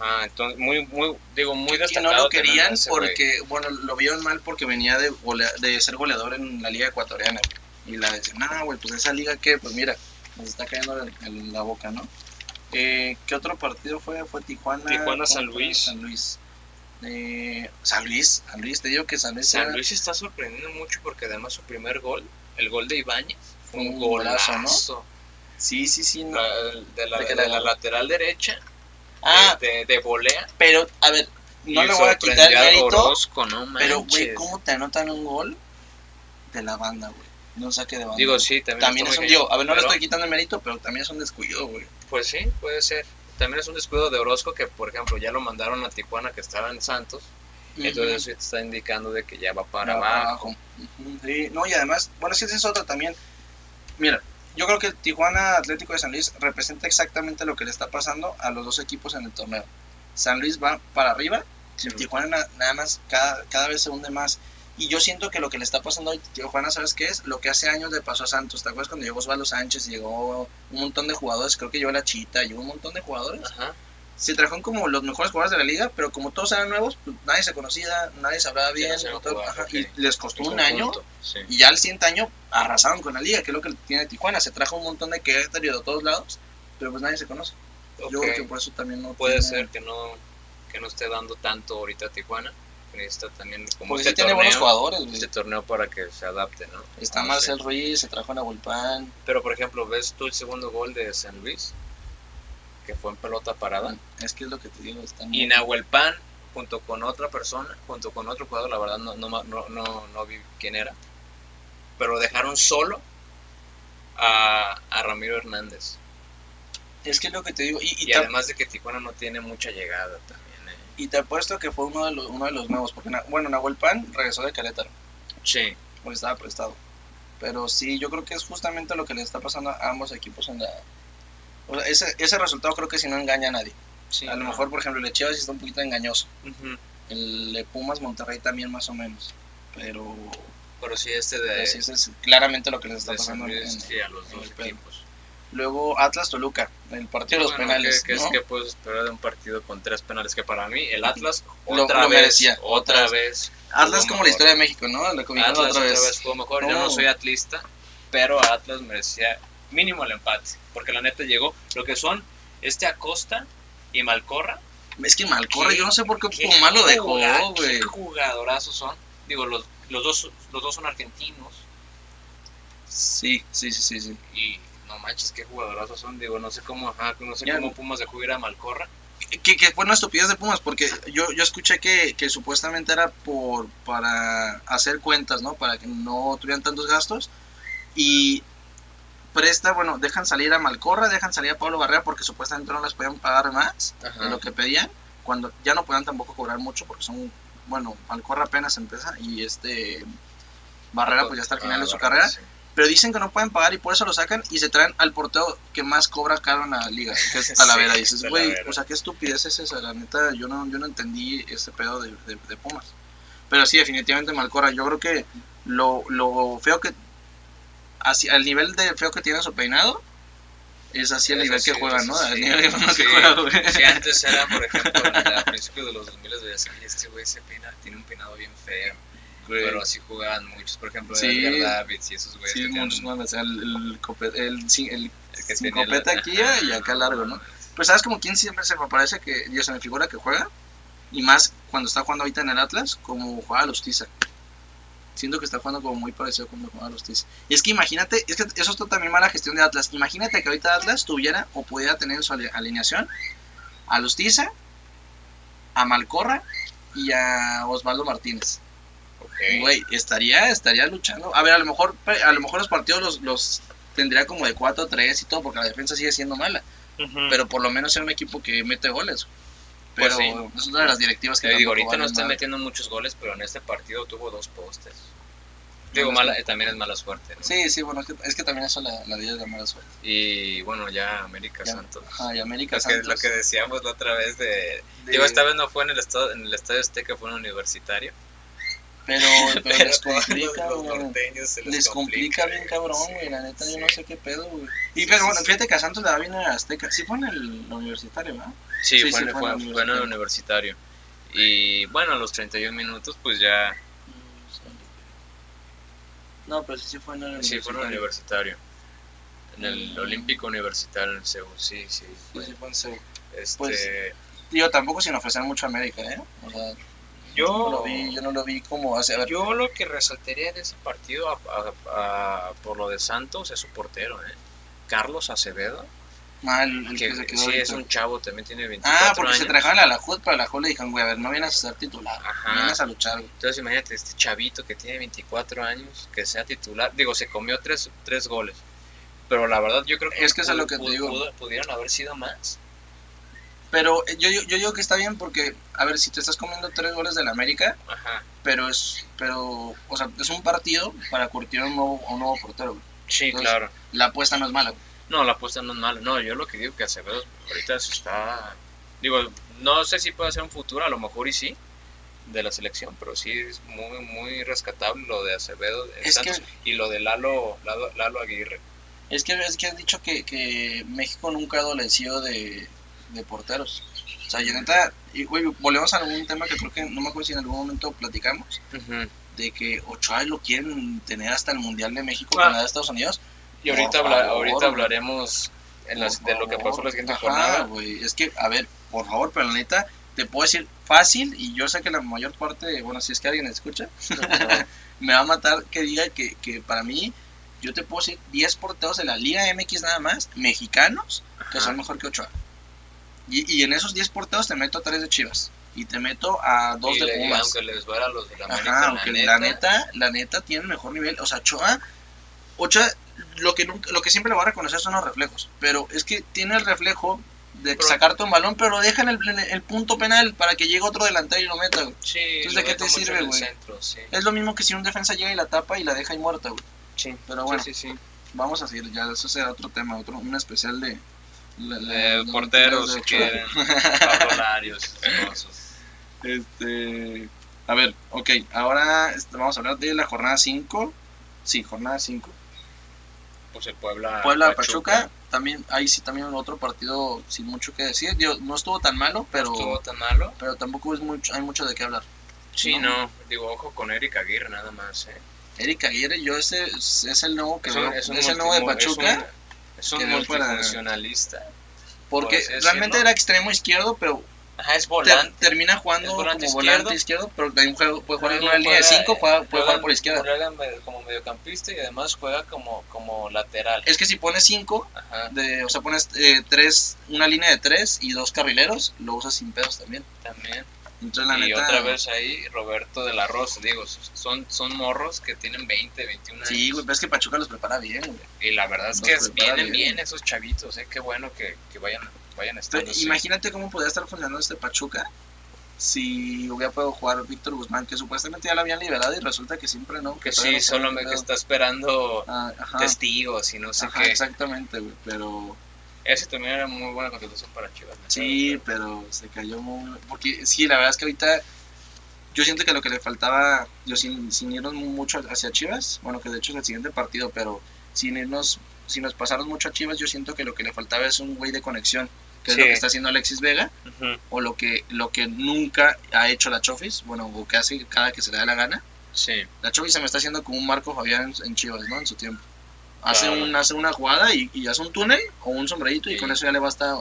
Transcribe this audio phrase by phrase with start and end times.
[0.00, 2.16] Ajá, entonces, muy, muy, digo, muy Y destacado.
[2.16, 6.32] no lo querían porque, bueno, lo vieron mal porque venía de, golea- de ser goleador
[6.32, 7.38] en la liga ecuatoriana.
[7.86, 9.94] Y la decían, no, güey, pues esa liga que, pues mira,
[10.36, 12.00] nos está cayendo en, en la boca, ¿no?
[12.72, 14.24] Eh, ¿Qué otro partido fue?
[14.24, 14.84] Fue Tijuana.
[14.84, 15.78] Tijuana, San Luis.
[15.84, 16.38] San Luis.
[17.02, 20.68] Eh, San Luis, San Luis, te digo que San Luis San era- Luis está sorprendiendo
[20.70, 22.22] mucho porque además su primer gol,
[22.58, 23.38] el gol de Ibáñez,
[23.70, 24.94] fue un golazo, golazo.
[24.96, 25.04] ¿no?
[25.56, 26.24] Sí, sí, sí.
[26.24, 26.40] no.
[26.40, 28.58] La- de, la, De que de la- la lateral derecha,
[29.22, 30.46] Ah, de, de, de volea.
[30.58, 31.26] pero, a ver,
[31.64, 32.84] no le voy a quitar el mérito.
[32.86, 35.56] Orozco, no Pero, güey, ¿cómo te anotan un gol
[36.52, 37.28] de la banda, güey?
[37.56, 38.16] No saque de banda.
[38.16, 40.30] Digo, sí, también, también es un, digo, a ver, no le pero- estoy quitando el
[40.30, 41.86] mérito, pero también es un descuido, güey.
[42.08, 43.04] Pues sí, puede ser.
[43.38, 46.40] También es un descuido de Orozco que, por ejemplo, ya lo mandaron a Tijuana que
[46.40, 47.22] estaba en Santos.
[47.76, 50.48] Entonces eso te está indicando de que ya va para abajo.
[50.48, 53.14] Ujú, Sí, no, y además, bueno, esa es otra también.
[53.98, 54.20] Mira,
[54.56, 57.86] yo creo que el Tijuana Atlético de San Luis representa exactamente lo que le está
[57.88, 59.64] pasando a los dos equipos en el torneo.
[60.14, 61.44] San Luis va para arriba,
[61.82, 64.38] y Tijuana na- nada más cada, cada vez se hunde más.
[64.80, 67.24] Y yo siento que lo que le está pasando a Tijuana, ¿sabes qué es?
[67.26, 68.62] Lo que hace años le pasó a Santos.
[68.62, 69.86] ¿Te acuerdas cuando llegó Osvaldo Sánchez?
[69.86, 73.42] Llegó un montón de jugadores, creo que llegó la Chita, llegó un montón de jugadores.
[73.52, 73.74] Ajá.
[74.16, 77.16] se trajeron como los mejores jugadores de la liga, pero como todos eran nuevos, pues
[77.24, 77.88] nadie se conocía,
[78.20, 81.38] nadie se hablaba Sí, bien, no se jugar, ajá, y les costó un año, Sí.
[81.48, 84.38] y ya al siguiente año arrasaron con la liga, que es lo que tiene Tijuana,
[84.38, 86.38] se trajo un montón de Querétaro y de todos lados,
[86.78, 87.54] pero pues nadie se conoce.
[88.10, 90.10] Yo creo que por eso también no Puede tiene- ser que no,
[90.70, 92.52] que no esté dando tanto ahorita Tijuana.
[92.92, 95.14] Necesita también como Porque este sí tiene torneo, buenos jugadores, güey.
[95.14, 96.82] este torneo para que se adapte, ¿no?
[96.96, 97.62] Está No Marcel sé.
[97.62, 101.38] Ruiz, se trajo a Nahuelpan, Pero por ejemplo, ¿ves tú el segundo gol de San
[101.40, 101.72] Luis?
[102.86, 103.96] Que fue en pelota parada.
[104.20, 106.14] es que es lo que te digo, está Y Nahuel Pan,
[106.54, 110.26] junto con otra persona, junto con otro jugador, la verdad no, no, no, no, no
[110.26, 110.92] vi quién era,
[111.98, 113.00] pero dejaron solo
[114.16, 115.96] a, a Ramiro Hernández.
[117.04, 119.12] es que es lo que te digo, y, y Y, además de que Tijuana no
[119.12, 120.49] tiene mucha llegada también.
[121.04, 124.12] Y te apuesto que fue uno de los, uno de los nuevos, porque bueno, Nahuelpan
[124.12, 124.90] regresó de Querétaro.
[125.42, 126.74] Sí, porque estaba prestado.
[127.40, 130.48] Pero sí, yo creo que es justamente lo que le está pasando a ambos equipos
[130.48, 130.68] en la...
[131.68, 133.72] O sea, ese, ese resultado creo que si no engaña a nadie.
[134.10, 134.26] sí.
[134.28, 134.50] a lo no.
[134.50, 136.26] mejor, por ejemplo, el de Chivas está un poquito engañoso.
[137.08, 139.32] El de Pumas Monterrey también más o menos.
[139.74, 140.14] Pero,
[140.80, 143.46] Pero sí, este de, sí, eso es claramente lo que les está pasando.
[143.46, 144.99] En- a los en dos equipos.
[145.52, 148.02] Luego Atlas Toluca, el partido de los Bueno, penales.
[148.04, 148.30] ¿qué, qué, ¿no?
[148.30, 150.34] qué puedes esperar de un partido con tres penales?
[150.34, 153.50] Que para mí, el Atlas, otra lo vez, merecía, otra otra vez.
[153.72, 155.04] Atlas como la historia de México, ¿no?
[155.04, 156.20] Atlas otra vez.
[156.22, 156.62] jugó mejor.
[156.68, 156.90] Yo No.
[156.90, 157.62] soy atlista,
[158.12, 159.40] pero Atlas merecía
[159.72, 160.50] mínimo el empate.
[160.72, 162.22] Porque la neta llegó lo que son
[162.62, 163.44] este Acosta
[163.92, 164.60] y Malcorra.
[165.02, 167.06] Es que Malcorre, ¿Qué- yo no sé por qué qué Puma lo dejó,
[167.54, 167.80] güey.
[167.80, 168.94] Qué jugadorazos son.
[169.26, 171.54] Digo, los, los, dos, los dos son argentinos.
[172.88, 174.16] Sí, sí, sí, sí, sí.
[174.34, 176.18] Y no manches, qué jugadorazos son.
[176.18, 178.88] Digo, no sé cómo, ajá, no sé cómo Pumas dejó ir a Malcorra.
[179.42, 183.08] que, que fue una estupidez de Pumas, porque yo, yo escuché que, que supuestamente era
[183.10, 185.54] por para hacer cuentas, ¿no?
[185.54, 187.30] Para que no tuvieran tantos gastos.
[187.94, 188.42] Y
[189.32, 192.94] presta, bueno, dejan salir a Malcorra, dejan salir a Pablo Barrera porque supuestamente no les
[192.94, 194.24] podían pagar más Ajá.
[194.24, 194.90] de lo que pedían,
[195.22, 197.30] cuando ya no podían tampoco cobrar mucho porque son,
[197.66, 200.04] bueno, Malcorra apenas empieza y este
[200.92, 202.40] Barrera pues ya está al final Ah, de su Barrera, carrera, sí.
[202.74, 205.12] Pero dicen que no pueden pagar y por eso lo sacan y se traen al
[205.12, 207.96] portero que más cobra caro en la liga, que es Sí, Talavera.
[207.96, 210.86] y dices, güey, o sea, qué estupidez es esa, la neta, yo no, yo no
[210.86, 212.86] entendí ese pedo de, de- de Pumas.
[213.48, 215.24] Pero sí, definitivamente Malcorra, yo creo que
[215.64, 216.92] lo, lo feo que,
[217.98, 220.02] así, al nivel de feo que tiene su peinado,
[220.92, 222.18] Es así el nivel sí, que juegan, eso ¿no?
[222.18, 222.32] sí.
[222.32, 223.04] El nivel que Sí.
[223.04, 223.52] juegan, güey.
[223.72, 225.02] Sí, antes era, por ejemplo,
[225.36, 228.50] a principios de los 2000 veías, "Ay, este güey se peina, tiene un peinado bien
[228.64, 228.94] feo.
[229.50, 229.64] Güey.
[229.64, 231.58] Pero así jugaban muchos, por ejemplo, Sí.
[231.58, 232.52] Davids y esos güeyes.
[232.52, 233.98] Sí, muchos, sea, el, el,
[234.36, 235.10] el,
[235.48, 237.40] el copeta aquí y acá largo, ¿no?
[237.74, 240.48] Pues sabes como quién siempre se me parece que yo se me figura que juega
[241.10, 244.06] y más cuando está jugando ahorita en el Atlas como juega Lustiza.
[245.16, 247.26] Siento que está jugando como muy parecido como juega Lustiza.
[247.48, 249.88] Y es que imagínate, es que eso es también mala gestión de Atlas.
[249.90, 253.08] Imagínate que ahorita Atlas tuviera o pudiera tener en su alineación
[253.88, 254.52] a Lustiza,
[255.74, 256.44] a Malcorra
[256.94, 258.60] y a Osvaldo Martínez.
[259.60, 261.34] Güey, estaría, estaría luchando.
[261.34, 261.94] A ver, a lo mejor,
[262.24, 263.62] a lo mejor los partidos los, los
[263.96, 266.62] tendría como de 4-3 y todo, porque la defensa sigue siendo mala.
[267.30, 269.26] Pero por lo menos es un equipo que mete goles.
[269.94, 270.34] Pero Pues sí.
[270.58, 273.42] es una de las directivas que digo, ahorita no está metiendo muchos goles, pero en
[273.42, 274.92] este partido tuvo dos postes.
[275.92, 277.34] Digo, mala, eh, también es mala suerte.
[277.34, 277.42] ¿no?
[277.42, 279.90] Sí, sí, bueno, es que, es que también eso la, la la mala suerte.
[280.04, 281.72] Y bueno, ya América Ya.
[281.72, 282.04] Santos.
[282.12, 284.46] Ajá, y América Lo que, lo que decíamos la otra vez de...
[284.46, 284.82] de-
[285.12, 287.40] Digo, esta vez no fue en el estado, en el estadio Azteca, fue en el
[287.40, 288.12] universitario.
[289.10, 289.26] Pero,
[289.64, 290.98] pero les complica, los güey.
[290.98, 293.28] norteños se les, Les complica bien cabrón, Sí, güey.
[293.30, 294.64] La neta, yo no sé qué pedo, güey.
[294.94, 296.90] Y Sí, pero sí, bueno, fíjate que a Santos le va bien a Azteca.
[296.90, 297.38] Sí fue en el
[297.72, 298.52] universitario, ¿verdad?
[298.82, 300.76] Sí, Sí, fue, fue en fue- el fue en el universitario.
[301.34, 303.74] Y bueno, a los 31 minutos, pues ya...
[306.46, 308.56] No, pero sí, sí fue en el Sí, fue en el universitario.
[309.56, 309.98] En el Mm.
[309.98, 312.04] Olímpico Universitario en Seúl, sí, sí.
[312.06, 312.44] Sí, fue.
[312.46, 312.98] sí fue en Seúl.
[313.36, 313.88] Este, Pues,
[314.50, 316.20] Digo, tampoco sin ofrecer mucho a América, ¿eh?
[316.44, 316.72] O sea,
[317.34, 319.16] yo no lo vi, yo no lo vi como hace.
[319.16, 321.38] Ver, Yo lo que resaltaría de ese partido a-
[321.92, 324.32] a- a- por lo de Santos es su portero, ¿eh?
[324.86, 325.86] Carlos Acevedo,
[326.42, 329.42] mal, que que se quedó sí es un chavo, también tiene 24 Ah, porque años.
[329.42, 331.30] se trajeron a la HUD, pero a la HUD le dijeron, güey, a ver, no
[331.30, 332.54] vienes a ser titular, Ajá.
[332.54, 333.30] vienes a luchar, güey.
[333.34, 337.90] Entonces imagínate, este chavito que tiene 24 años, que sea titular, digo, se comió tres,
[338.04, 338.56] tres goles.
[339.28, 341.08] Pero la verdad yo creo que, Es que eso es lo que te digo.
[341.08, 342.58] pudo- pudieron haber sido más.
[343.70, 346.36] Pero eh, yo, yo, yo digo que está bien porque, a ver, si te estás
[346.36, 348.24] comiendo tres goles del América, Ajá.
[348.42, 352.18] pero es, pero, o sea, es un partido para curtir a un nuevo, a un
[352.20, 352.84] nuevo portero, güey.
[353.06, 353.70] Sí, Entonces- claro.
[353.92, 354.82] La apuesta no es mala, güey.
[355.08, 356.00] No, la apuesta no es mala.
[356.00, 358.54] No, yo lo que digo que Acevedo ahorita se está...
[359.02, 359.18] Digo,
[359.60, 361.56] no sé si puede ser un futuro, a lo mejor y sí,
[362.26, 366.74] de la selección, pero sí es muy, muy rescatable lo de Acevedo Es Santos y
[366.74, 368.60] lo de Lalo, Lalo, Lalo Aguirre.
[369.08, 372.68] Es que, es que has dicho que, que México nunca ha adolecido de,
[373.12, 373.82] de porteros.
[374.26, 377.08] O sea, yo neta, y, güey, volvemos a un tema que creo que no me
[377.08, 378.60] acuerdo si en algún momento platicamos,
[379.36, 382.44] de que Ochoa lo quieren tener hasta el Mundial de México, Ah.
[382.44, 383.20] Canadá, Estados Unidos.
[383.62, 385.50] Y ahorita, Por habla- favor, ahorita hablaremos
[385.88, 387.62] en las- de lo que pasó la siguiente Ajá, jornada.
[387.64, 391.54] güey, es que, a ver, por favor, pero la neta, te puedo decir fácil, y
[391.54, 393.88] yo sé que la mayor parte, bueno, si es que alguien escucha,
[395.00, 397.12] me va a matar que diga que, que para mí,
[397.62, 401.76] yo te puedo decir 10 porteros de la Liga MX nada más, mexicanos, que son
[401.76, 402.28] mejor que Ochoa.
[403.30, 405.50] Y, y en esos 10 porteros te meto a 3 de Chivas.
[405.76, 407.40] Y te meto a 2 Y de le- Pumas.
[407.42, 410.40] aunque les a los de la América, Ajá, la aunque neta, la neta, la neta
[410.40, 411.16] tiene mejor nivel.
[411.20, 411.78] O sea, Ochoa,
[412.56, 412.88] Ochoa,
[413.36, 415.48] lo que, nunca, lo que siempre le voy a reconocer son los reflejos.
[415.60, 417.20] Pero es que tiene el reflejo
[417.54, 420.54] de Pero- sacarte un balón, pero lo deja en el, en el punto penal para
[420.56, 421.82] que llegue otro delantero y lo meta.
[421.82, 421.94] güey.
[422.00, 423.42] Sí, Entonces, ¿de qué te sirve, güey?
[423.80, 423.98] sí.
[424.10, 426.18] Es lo mismo que si un defensa llega y la tapa y la deja ahí
[426.18, 426.48] muerta.
[426.50, 426.62] güey.
[426.96, 427.98] Sí, Pero bueno, sí, sí, sí.
[428.34, 428.90] vamos a seguir.
[428.92, 430.98] Ya eso será otro tema, otro un especial de.
[431.58, 435.76] Eh, porteros, esas cosas.
[436.22, 437.28] Este.
[437.66, 440.92] A ver, ok, ahora este, vamos a hablar de la jornada 5.
[441.44, 442.30] Sí, jornada 5.
[443.52, 448.16] Pues el Puebla, Puebla Pachuca, también ahí sí también otro partido sin mucho que decir.
[448.16, 450.32] Digo, no estuvo tan malo, pero No estuvo tan malo.
[450.38, 452.02] pero tampoco es mucho, hay mucho de qué hablar.
[452.54, 452.88] Sí, No.
[453.04, 455.20] no, digo, ojo con Eric Aguirre nada más, ¿eh?
[455.58, 459.28] Eric Aguirre, yo ese es, el nuevo que Es veo, es el nuevo de Pachuca,
[459.80, 461.44] Es un, multifuncionalista.
[462.08, 463.00] porque por realmente decirlo.
[463.00, 464.22] era extremo izquierdo, pero
[464.58, 465.34] Ajá, es volante.
[465.38, 466.78] termina jugando volante como izquierdo.
[466.82, 469.80] volante izquierdo, pero también juega- puede jugar en una línea de juega- 5, puede jugar
[469.80, 470.20] por izquierda.
[470.20, 470.50] Juega
[470.84, 473.82] como mediocampista y además juega como, como lateral.
[473.86, 477.56] Es que si pones 5, Ajá, de, o sea, pones eh, tres, una línea de
[477.58, 480.04] 3 y dos carrileros, lo usas sin pedos también.
[480.22, 480.64] también.
[481.02, 485.20] Entonces, la y neta, otra vez ahí Roberto de la Rosa, digo, son, son morros
[485.20, 486.48] que tienen 20, 21 años.
[486.48, 488.50] Sí, güey, pero es que Pachuca los prepara bien, güey.
[488.50, 489.94] Y la verdad es Los que vienen bien.
[489.94, 489.98] bien.
[489.98, 490.86] esos chavitos, ¿eh?
[490.90, 492.02] Qué bueno que, que vayan,
[492.36, 492.86] vayan estando.
[492.92, 495.10] Pero imagínate cómo podría estar funcionando este Pachuca
[495.78, 499.66] si hubiera podido jugar Víctor Guzmán, que supuestamente ya lo habían liberado y resulta que
[499.66, 500.18] siempre no.
[500.20, 504.10] Que sí, no solo me que está esperando Ah, testigos y no sé ajá, qué.
[504.10, 505.56] exactamente, güey, pero
[506.04, 507.96] Ese también era muy buena contratación para Chivas.
[508.08, 509.98] sí, pero se cayó muy...
[510.08, 511.40] Porque sí, la verdad es que ahorita
[512.34, 516.20] yo siento que lo que le faltaba, yo sin, sin irnos mucho hacia Chivas, bueno,
[516.20, 517.60] que de hecho es el siguiente partido, pero
[517.92, 521.06] sin irnos si nos pasamos mucho a Chivas, yo siento que lo que le faltaba
[521.06, 522.08] es un güey de conexión,
[522.42, 522.60] que es Sí.
[522.60, 524.16] lo que está haciendo Alexis Vega, Ujú.
[524.30, 528.10] o lo que, lo que nunca ha hecho la Chofis, bueno, o que hace cada
[528.10, 528.82] que se le da la gana.
[529.12, 531.98] Sí, La Chofis se me está haciendo como un Marco Fabián en, en Chivas, ¿no?
[531.98, 532.42] En su tiempo.
[533.02, 533.44] Hace, Claro.
[533.44, 536.18] un, hace una jugada y, y hace un túnel o un sombrerito y Sí.
[536.20, 536.96] con eso ya le basta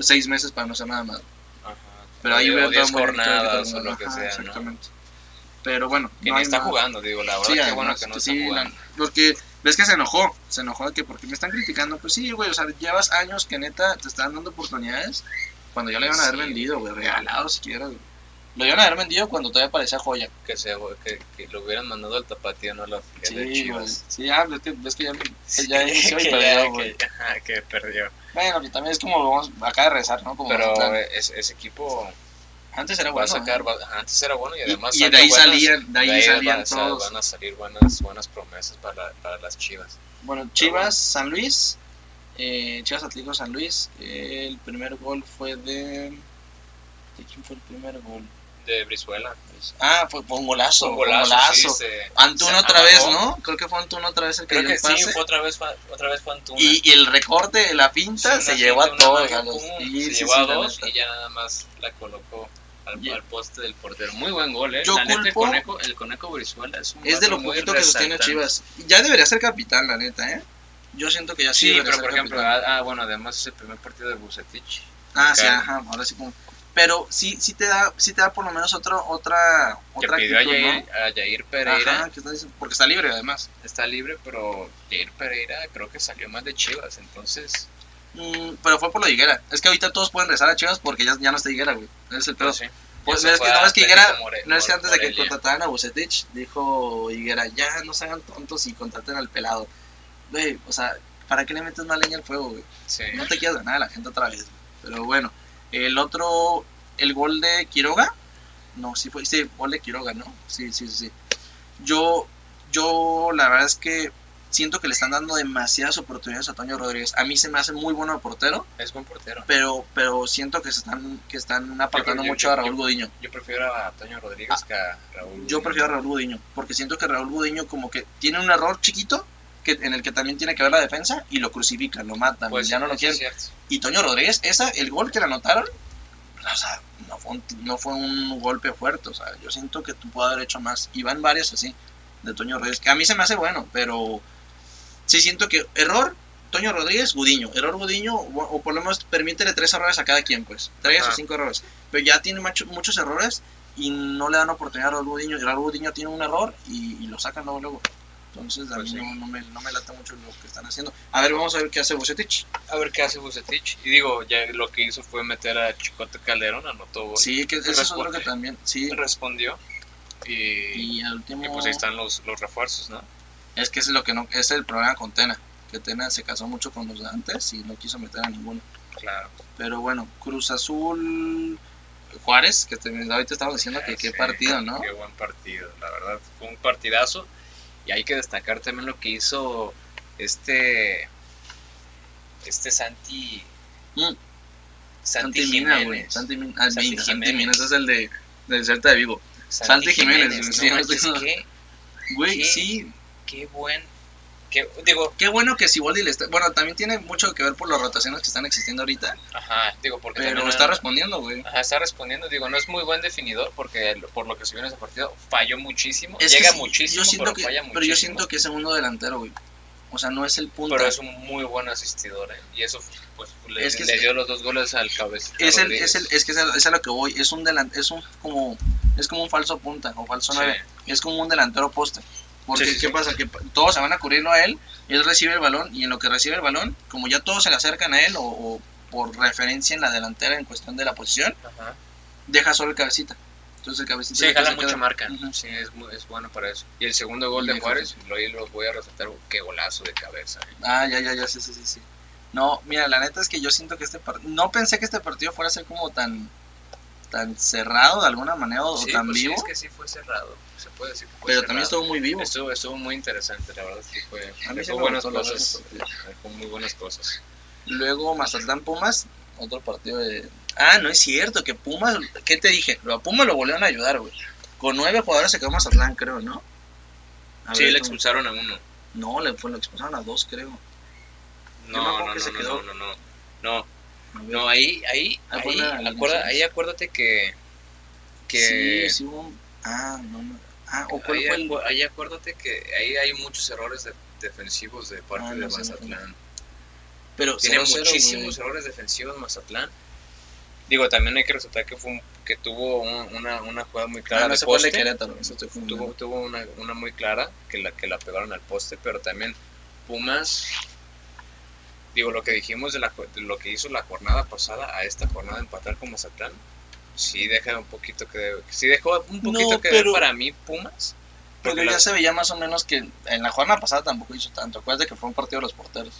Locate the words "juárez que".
182.24-182.76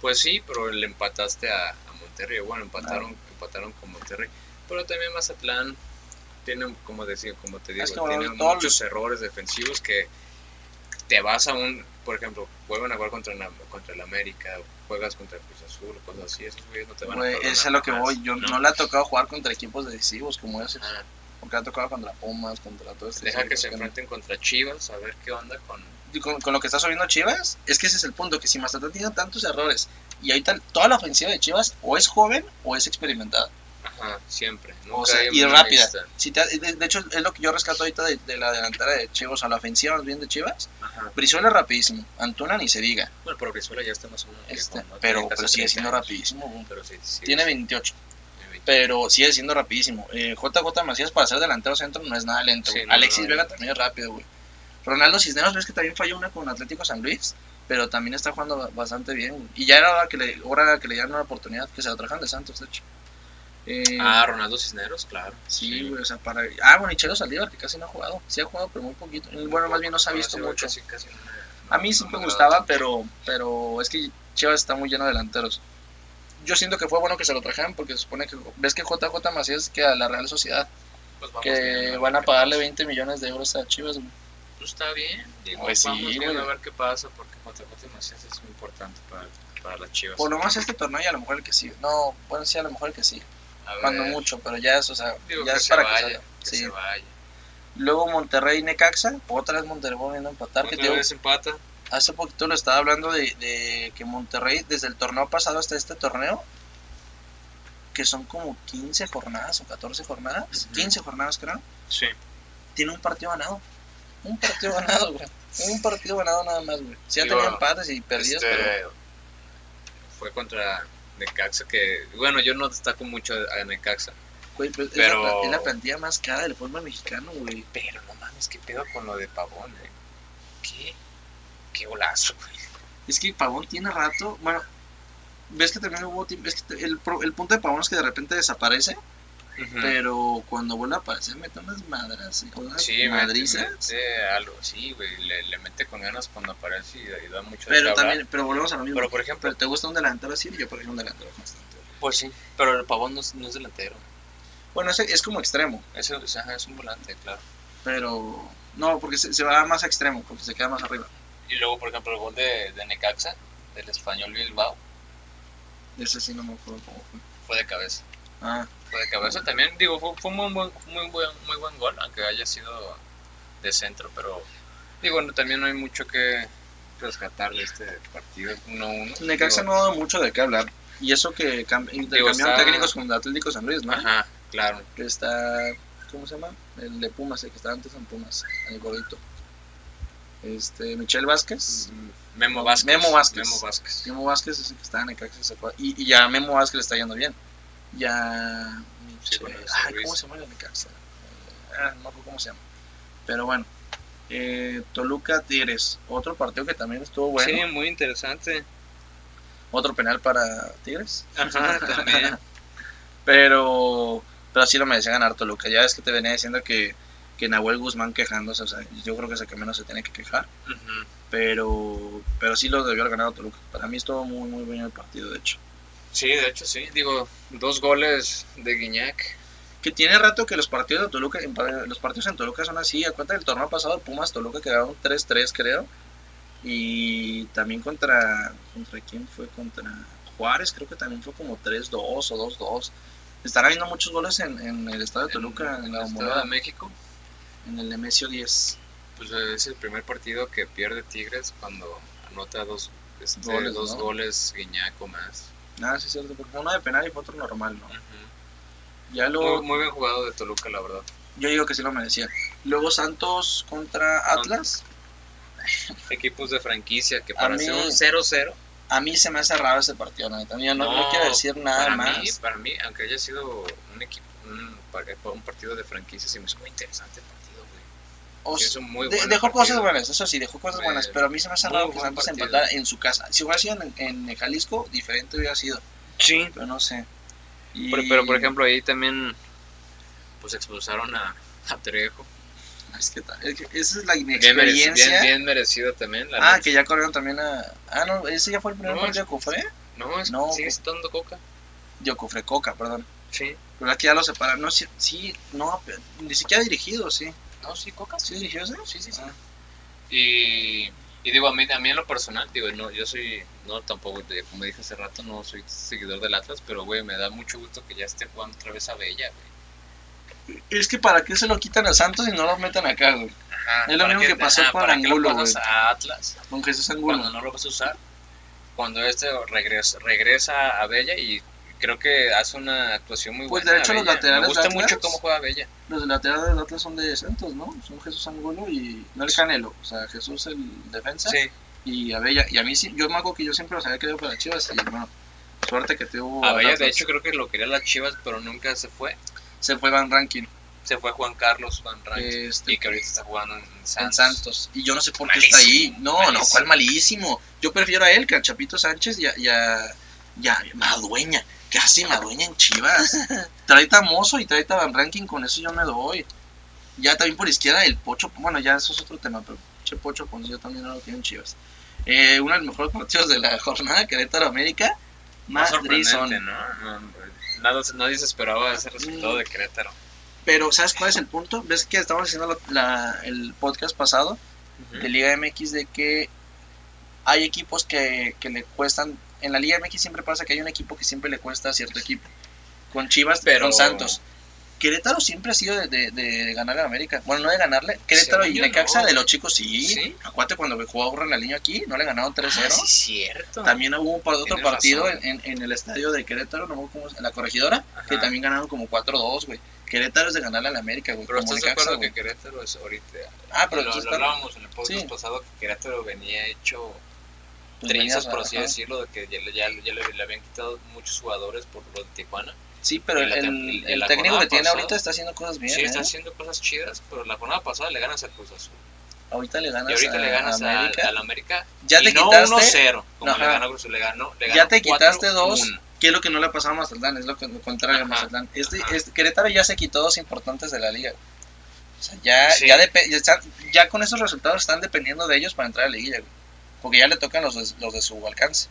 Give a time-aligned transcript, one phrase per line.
[0.00, 4.28] Pues sí, pero le empataste a, a Monterrey, bueno empataron, empataron con Monterrey,
[4.68, 5.76] pero también Mazatlán
[6.44, 10.06] tiene como decía, como te digo, Es que, bueno, tiene muchos errores defensivos que
[11.08, 13.34] te vas a un, por ejemplo, vuelven a jugar contra,
[13.68, 14.58] contra el América,
[14.92, 17.72] juegas contra el Cruz Azul, cosas así, esos güeyes no te van a eso es
[17.72, 18.22] lo que jamás, voy.
[18.22, 18.58] Yo no.
[18.58, 20.80] le ha tocado jugar contra equipos decisivos como ese.
[20.82, 21.02] Ah,
[21.40, 23.24] Porque ha tocado contra Pumas, contra todo este.
[23.24, 25.82] deja que se enfrenten contra Chivas, a ver qué onda con...
[26.20, 28.58] Con, con lo que está subiendo Chivas, es que ese es el punto, que si
[28.58, 29.88] Mazatlán tiene tantos errores
[30.20, 33.48] y ahorita toda la ofensiva de Chivas o es joven o es experimentada.
[34.02, 34.74] Ajá, siempre.
[34.84, 35.82] O nunca sea, hay y rápida.
[35.84, 35.98] lista.
[36.16, 38.92] Si te- de, de hecho, es lo que yo rescato ahorita de, de la delantera
[38.92, 40.68] de Chivas, a la ofensiva más bien de Chivas.
[40.80, 41.10] Ajá.
[41.14, 43.10] Brizuela es rapidísimo, Antuna ni se diga.
[43.24, 44.42] Bueno, pero Brizuela ya está más o menos...
[44.48, 46.00] Este, pero, pero sigue 30 siendo años.
[46.00, 46.48] rapidísimo.
[46.48, 46.64] güey.
[46.68, 47.94] Pero sí, sí, Tiene sí, 28,
[48.38, 48.62] tiene 20.
[48.66, 50.06] pero sigue siendo rapidísimo.
[50.12, 52.70] Eh, JJ Macías para ser delantero centro no es nada lento.
[52.86, 53.30] No, Alexis no.
[53.30, 54.24] Vega también es rápido, güey.
[54.84, 57.36] Ronaldo Cisneros, ves que también falló una con Atlético San Luis,
[57.68, 59.48] pero también está jugando ba- bastante bien.
[59.54, 61.94] Y ya era hora que le, hora que le dieran una oportunidad, que se la
[61.94, 62.82] trajan de Santos, de hecho.
[63.66, 65.34] Eh, Ah, Ronaldo Cisneros, claro.
[65.46, 66.42] sí, güey, o sea, para...
[66.64, 68.20] Ah, bueno, y Chelo Saldívar, que casi no ha jugado.
[68.26, 69.28] Sí ha jugado, pero muy poquito.
[69.32, 70.66] Y Bueno, más bien no se ha visto sí, mucho.
[70.66, 71.42] casi- casi no me-
[71.74, 75.10] A mí no sí me gustaba, pero, pero es que Chivas está muy lleno de
[75.10, 75.60] delanteros.
[76.44, 78.82] Yo siento que fue bueno que se lo trajeran porque se supone que ves que
[78.82, 80.68] JJ Macías que a la Real Sociedad
[81.20, 82.60] Pues vamos que van a pagarle pasa.
[82.62, 83.96] 20 millones de euros a Chivas.
[83.96, 84.08] güey.
[84.58, 85.24] Pues está bien.
[85.44, 86.36] Digo, Pues sí, vamos güey.
[86.36, 89.26] a ver qué pasa porque JJ Macías es muy importante para,
[89.62, 90.16] para las Chivas.
[90.16, 91.74] Por lo más este torneo y a lo mejor el que sigue.
[91.80, 93.22] No, bueno, sí, a lo mejor el que sigue.
[93.80, 96.20] Cuando mucho, pero ya es, o sea, Digo, ya que es para que vaya, salga.
[96.40, 96.56] que Sí.
[96.58, 97.04] se vaya.
[97.76, 100.68] Luego Monterrey Necaxa, otra vez Monterrey volviendo a empatar.
[100.68, 101.52] Que te vez empata.
[101.90, 105.94] hace poquito lo estaba hablando de, de que Monterrey, desde el torneo pasado hasta este
[105.94, 106.42] torneo,
[107.94, 110.74] que son como 15 jornadas o 14 jornadas, Ujú.
[110.74, 112.06] 15 jornadas creo, Sí.
[112.74, 113.60] tiene un partido ganado.
[114.24, 115.26] Un partido ganado, güey.
[115.68, 116.94] Un partido ganado nada más, güey.
[116.94, 118.92] Ha Digo, tenido empates y perdidas, Este, pero.
[120.18, 120.84] Fue contra
[121.26, 124.12] Necaxa que, bueno, yo no destaco mucho a Necaxa.
[124.56, 127.64] Güey, es, pero- la, es la plantilla más cara del fútbol mexicano, güey.
[127.72, 129.90] Pero no mames, qué pedo con lo de Pavón, eh.
[130.62, 130.94] ¿Qué?
[131.72, 132.56] Qué golazo, güey.
[133.08, 134.38] Es que Pavón tiene rato.
[134.42, 134.60] Bueno,
[135.50, 136.48] ves que también hubo tiempo.
[136.48, 138.96] Es que te- el, pro- el punto de Pavón es que de repente desaparece,
[139.80, 142.44] Pero cuando vuelve a aparecer, mete unas madras.
[142.56, 143.62] Unas Sí, madrizas.
[143.62, 147.42] mete, mete algo, sí, güey, le, le mete con ganas cuando aparece y, y da
[147.42, 147.94] mucho de Pero hablar.
[148.06, 148.96] también, pero volvemos a lo mismo.
[148.98, 151.76] Pero por ejemplo, Pero te gusta un delantero así, yo prefiero un delantero constante.
[152.00, 153.94] pues sí, pero el Pavón no es, no es delantero.
[154.74, 157.40] Bueno, ese es como extremo, Es, es, ajá, es un volante, claro.
[157.84, 161.06] pero no, porque se, se va más a extremo, porque se queda más arriba.
[161.50, 163.34] Y luego, por ejemplo, el gol de, de Necaxa,
[163.74, 164.74] del español Bilbao,
[165.98, 167.20] Ese sí no me acuerdo cómo fue.
[167.46, 168.02] fue de cabeza.
[168.40, 168.66] Ah,
[169.00, 172.44] de cabeza también, digo, fue, fue muy, buen, muy, buen, muy buen gol, aunque haya
[172.46, 172.96] sido
[173.62, 174.42] de centro, pero
[175.02, 176.46] digo, no, también no hay mucho que
[177.00, 179.20] rescatar de este partido 1-1.
[179.22, 180.70] Necaxa no ha dado mucho de qué hablar.
[181.00, 183.92] Y eso que cam- intercambiaron está- técnicos con el Atlético San Luis, ¿no?
[183.92, 184.82] Ajá, claro.
[184.94, 185.72] Que está,
[186.12, 186.54] ¿cómo se llama?
[186.80, 189.16] El de Pumas, el que estaba antes en Pumas, el gordito.
[190.42, 191.88] Este, Michel Vázquez.
[192.36, 192.84] Memo Vázquez.
[192.86, 193.48] Memo Vázquez.
[193.48, 194.06] Memo Vázquez.
[194.06, 196.02] Memo Vázquez es el que estaba en Necaxa y.
[196.02, 197.34] Y, ya Memo Vázquez le está yendo bien.
[197.96, 198.82] Ya.
[199.22, 199.38] Sí,
[199.84, 200.88] ay, ¿cómo se llama Necaxa?
[200.88, 202.60] Eh, ah, no me acuerdo cómo se llama.
[203.26, 203.64] Pero bueno.
[204.30, 205.98] Eh, Toluca Tigres.
[206.08, 207.50] Otro partido que también estuvo bueno.
[207.50, 208.64] Sí, muy interesante.
[209.70, 211.26] Otro penal para Tigres.
[211.36, 212.38] Ajá, también.
[213.24, 215.68] Pero, pero sí lo merecía ganar Toluca.
[215.68, 216.94] Ya ves que te venía diciendo que,
[217.36, 218.62] que Nahuel Guzmán quejándose.
[218.62, 220.46] O sea, yo creo que es el que menos se tiene que quejar.
[221.30, 223.58] Pero, pero sí lo debió haber ganado Toluca.
[223.70, 225.58] Para mí estuvo muy, muy bien el partido, de hecho.
[226.12, 226.86] Sí, de hecho, sí.
[226.94, 229.36] Digo, dos goles de Guiñac.
[229.80, 231.54] Que tiene rato que los partidos de Toluca, en
[231.88, 233.04] los partidos en Toluca son así.
[233.04, 235.86] A cuenta del torneo pasado, Pumas Toluca quedaron 3-3, creo.
[236.62, 238.54] Y también contra.
[238.72, 239.48] ¿Contra quién fue?
[239.48, 239.90] Contra
[240.36, 242.90] Juárez, creo que también fue como 3-2 o 2-2.
[243.42, 246.46] Están habiendo muchos goles en, en el estado de Toluca, en, la el Estado de
[246.46, 246.90] México.
[247.66, 248.78] en el Nemesio 10.
[249.16, 251.86] Pues es el primer partido que pierde Tigres cuando
[252.30, 254.04] anota dos, este, Goles, dos ¿no?
[254.04, 255.44] goles Guiñaco más.
[255.82, 257.88] Nada, sí cierto, porque uno de penal y fue otro normal, ¿no?
[259.12, 261.02] Ya luego, Muy, muy bien jugado de Toluca, la verdad.
[261.36, 262.28] yo digo que sí lo merecía.
[262.64, 264.84] Luego Santos contra Atlas.
[266.10, 268.54] Equipos de franquicia que para mí- ser un 0-0.
[268.88, 270.44] A mí se me hace raro ese partido, ¿no?
[270.46, 272.18] También no, no quiero decir nada para más.
[272.18, 273.64] Mí, para mí, aunque haya sido
[273.94, 274.78] un equipo, un,
[275.32, 277.41] un partido de franquicia, se me hizo muy interesante el partido,
[278.58, 279.52] es muy de- dejó partido.
[279.52, 282.00] cosas buenas, eso sí, dejó cosas buenas, pero a mí se me hace raro que
[282.00, 283.26] Santos empatara en su casa.
[283.30, 285.80] Si hubiera sido en, en Jalisco, diferente hubiera sido,
[286.18, 286.48] Sí.
[286.52, 287.04] pero no sé.
[287.74, 289.34] Y- Pero, pero, por ejemplo, ahí también
[290.40, 291.34] pues expulsaron a,
[291.68, 292.26] a Trejo.
[292.98, 295.06] Es que, ta- es que esa es la Bien, inexperiencia.
[295.06, 296.30] bien, bien merecido también.
[296.30, 297.64] La ah, que ya corrieron también a.
[297.88, 299.64] Ah, no, ese ya fue el primer No, partido de Cofre.
[299.96, 301.38] No, es, No, sigue estando Coca.
[302.00, 303.06] Yo, Cofre Coca, perdón.
[303.30, 303.56] Sí.
[303.78, 304.60] Pero aquí ya lo separan.
[304.60, 305.80] No, sí, sí, no,
[306.20, 307.32] ni siquiera dirigido, sí.
[307.62, 308.18] No, sí, Coca.
[308.18, 308.74] ¿Sí dirigió ese?
[308.84, 309.20] Sí, sí, sí.
[309.24, 309.30] Ah.
[310.10, 310.90] Y,
[311.24, 314.22] y digo, a mí, a mí en lo personal, digo, no, yo soy, no tampoco,
[314.50, 317.82] como dije hace rato, no soy seguidor del Atlas, pero güey, me da mucho gusto
[317.86, 320.60] que ya esté jugando otra vez a Bella, güey.
[320.70, 323.30] Es que para qué se lo quitan a Santos y no lo metan acá, güey.
[323.50, 325.52] Ajá, Es lo ¿para mismo que pasó con ¿para qué lo Angulo, güey.
[325.62, 327.18] a Atlas Con Jesús Angulo.
[327.18, 327.96] cuando no lo vas a usar?
[328.74, 331.40] Cuando este regresa, regresa a Bella y
[331.82, 333.76] creo que hace una actuación muy Pues, buena.
[333.76, 334.14] de hecho, los Bella.
[334.14, 335.66] laterales Me gusta mucho cómo juega Bella.
[335.90, 337.74] Los laterales del Atlas son de Santos, ¿no?
[337.86, 339.04] Son Jesús Angulo y.
[339.14, 340.56] No el Canelo, o sea, Jesús el
[340.90, 341.28] defensa.
[341.28, 341.50] Sí.
[341.84, 342.46] Y Abella.
[342.50, 344.70] Y a mí sí, yo me hago que yo siempre los había querido para Chivas
[344.72, 345.08] y bueno,
[345.68, 346.44] suerte que tuvo.
[346.44, 349.16] A Bella, de hecho, creo que lo quería las Chivas, pero nunca se fue.
[349.60, 350.48] Se fue Van Rankin
[350.84, 352.48] Se fue Juan Carlos Van Rankin.
[352.48, 353.64] este, y que ahorita está jugando en
[353.98, 354.70] en Santos.
[354.74, 355.90] Y yo no sé por qué está ahí.
[355.90, 357.40] Malísimo, No, no, cuál malísimo.
[357.60, 359.94] Yo prefiero a él que a Chapito Sánchez y a, y a,
[360.40, 361.44] y a Madueña.
[361.72, 363.16] ¿Qué hace Madueña en Chivas?
[363.66, 366.24] trae a Mozo y trae a Van Rankin, con eso yo me doy.
[366.98, 370.26] Ya también por izquierda el Pocho, bueno, ya eso es otro tema, pero che Pocho
[370.26, 371.56] Ponce yo también no lo quiero en Chivas.
[372.04, 374.96] Eh, uno de los mejores partidos de la jornada, Querétaro América.
[375.48, 376.04] Más Madrid
[376.40, 377.00] ¿no?
[377.00, 377.00] No,
[377.62, 379.90] Nada, nadie se esperaba ese resultado de Querétaro.
[380.44, 381.62] Pero, ¿sabes cuál es el punto?
[381.62, 384.36] ¿Ves que estábamos haciendo la- la- el podcast pasado
[384.90, 386.28] de Liga MX de que
[387.24, 389.16] hay equipos que, que le cuestan.
[389.42, 391.72] En la Liga MX siempre pasa que hay un equipo que siempre le cuesta a
[391.72, 392.28] cierto equipo.
[392.92, 394.20] Con Chivas, Pero- con Santos.
[394.78, 397.22] Querétaro siempre ha sido de, de, de ganar a América.
[397.24, 398.00] Bueno, no de ganarle.
[398.04, 399.06] Querétaro Según y Necaxa no.
[399.06, 399.86] de los chicos, sí.
[399.86, 400.16] ¿Sí?
[400.24, 402.48] Acuérdate cuando jugó Ronaldinho aquí, no le ganaron 3-0.
[402.66, 403.62] Ah, sí, cierto.
[403.62, 407.22] También hubo un par- otro Tienes partido en, el estadio de Querétaro, no se- en
[407.22, 408.06] la corregidora, Ajá.
[408.08, 409.60] que también ganaron como 4-2, güey.
[409.86, 411.28] Querétaro es de ganarle a la América, güey.
[411.28, 413.18] Pero como estás de acuerdo que Querétaro es ahorita.
[413.52, 415.06] Ah, pero lo, lo hablábamos en el podcast Sí.
[415.06, 416.92] pasado que Querétaro venía hecho
[417.88, 418.64] trizas, por así ajá.
[418.66, 422.08] decirlo, de que ya, ya, ya le, le habían quitado muchos jugadores por lo de
[422.14, 422.54] Tijuana.
[422.80, 425.58] Sí, pero Y el, el- y el técnico que tiene pasada- ahorita está haciendo cosas
[425.58, 425.74] bien.
[425.74, 425.84] sí, ¿eh?
[425.84, 428.72] está haciendo cosas chidas, pero la jornada pasada le ganas al Cruz Azul.
[429.30, 431.08] Ahorita le ganas Y ahorita a, le ganas a al América.
[431.08, 431.66] al América.
[431.86, 432.54] Ya y te no quitaste.
[432.90, 434.34] 1-0, como le ganó Cruz Azul, le ganó.
[434.40, 435.32] Le Ya ganó te quitaste 4-1.
[435.32, 435.72] dos.
[436.00, 437.16] ¿Qué es lo que no le ha pasado a Mazatlán?
[437.16, 438.48] Es lo, que- lo contrario a Mazatlán.
[438.52, 441.12] Este, este- Querétaro ya se quitó dos importantes de la liga.
[442.00, 442.66] O sea, ya, Sí.
[442.66, 443.40] ya, ya,
[443.72, 446.30] ya con esos resultados están dependiendo de ellos para entrar a la liguilla, güey.
[446.82, 448.68] Porque ya le tocan los de, los de su alcance.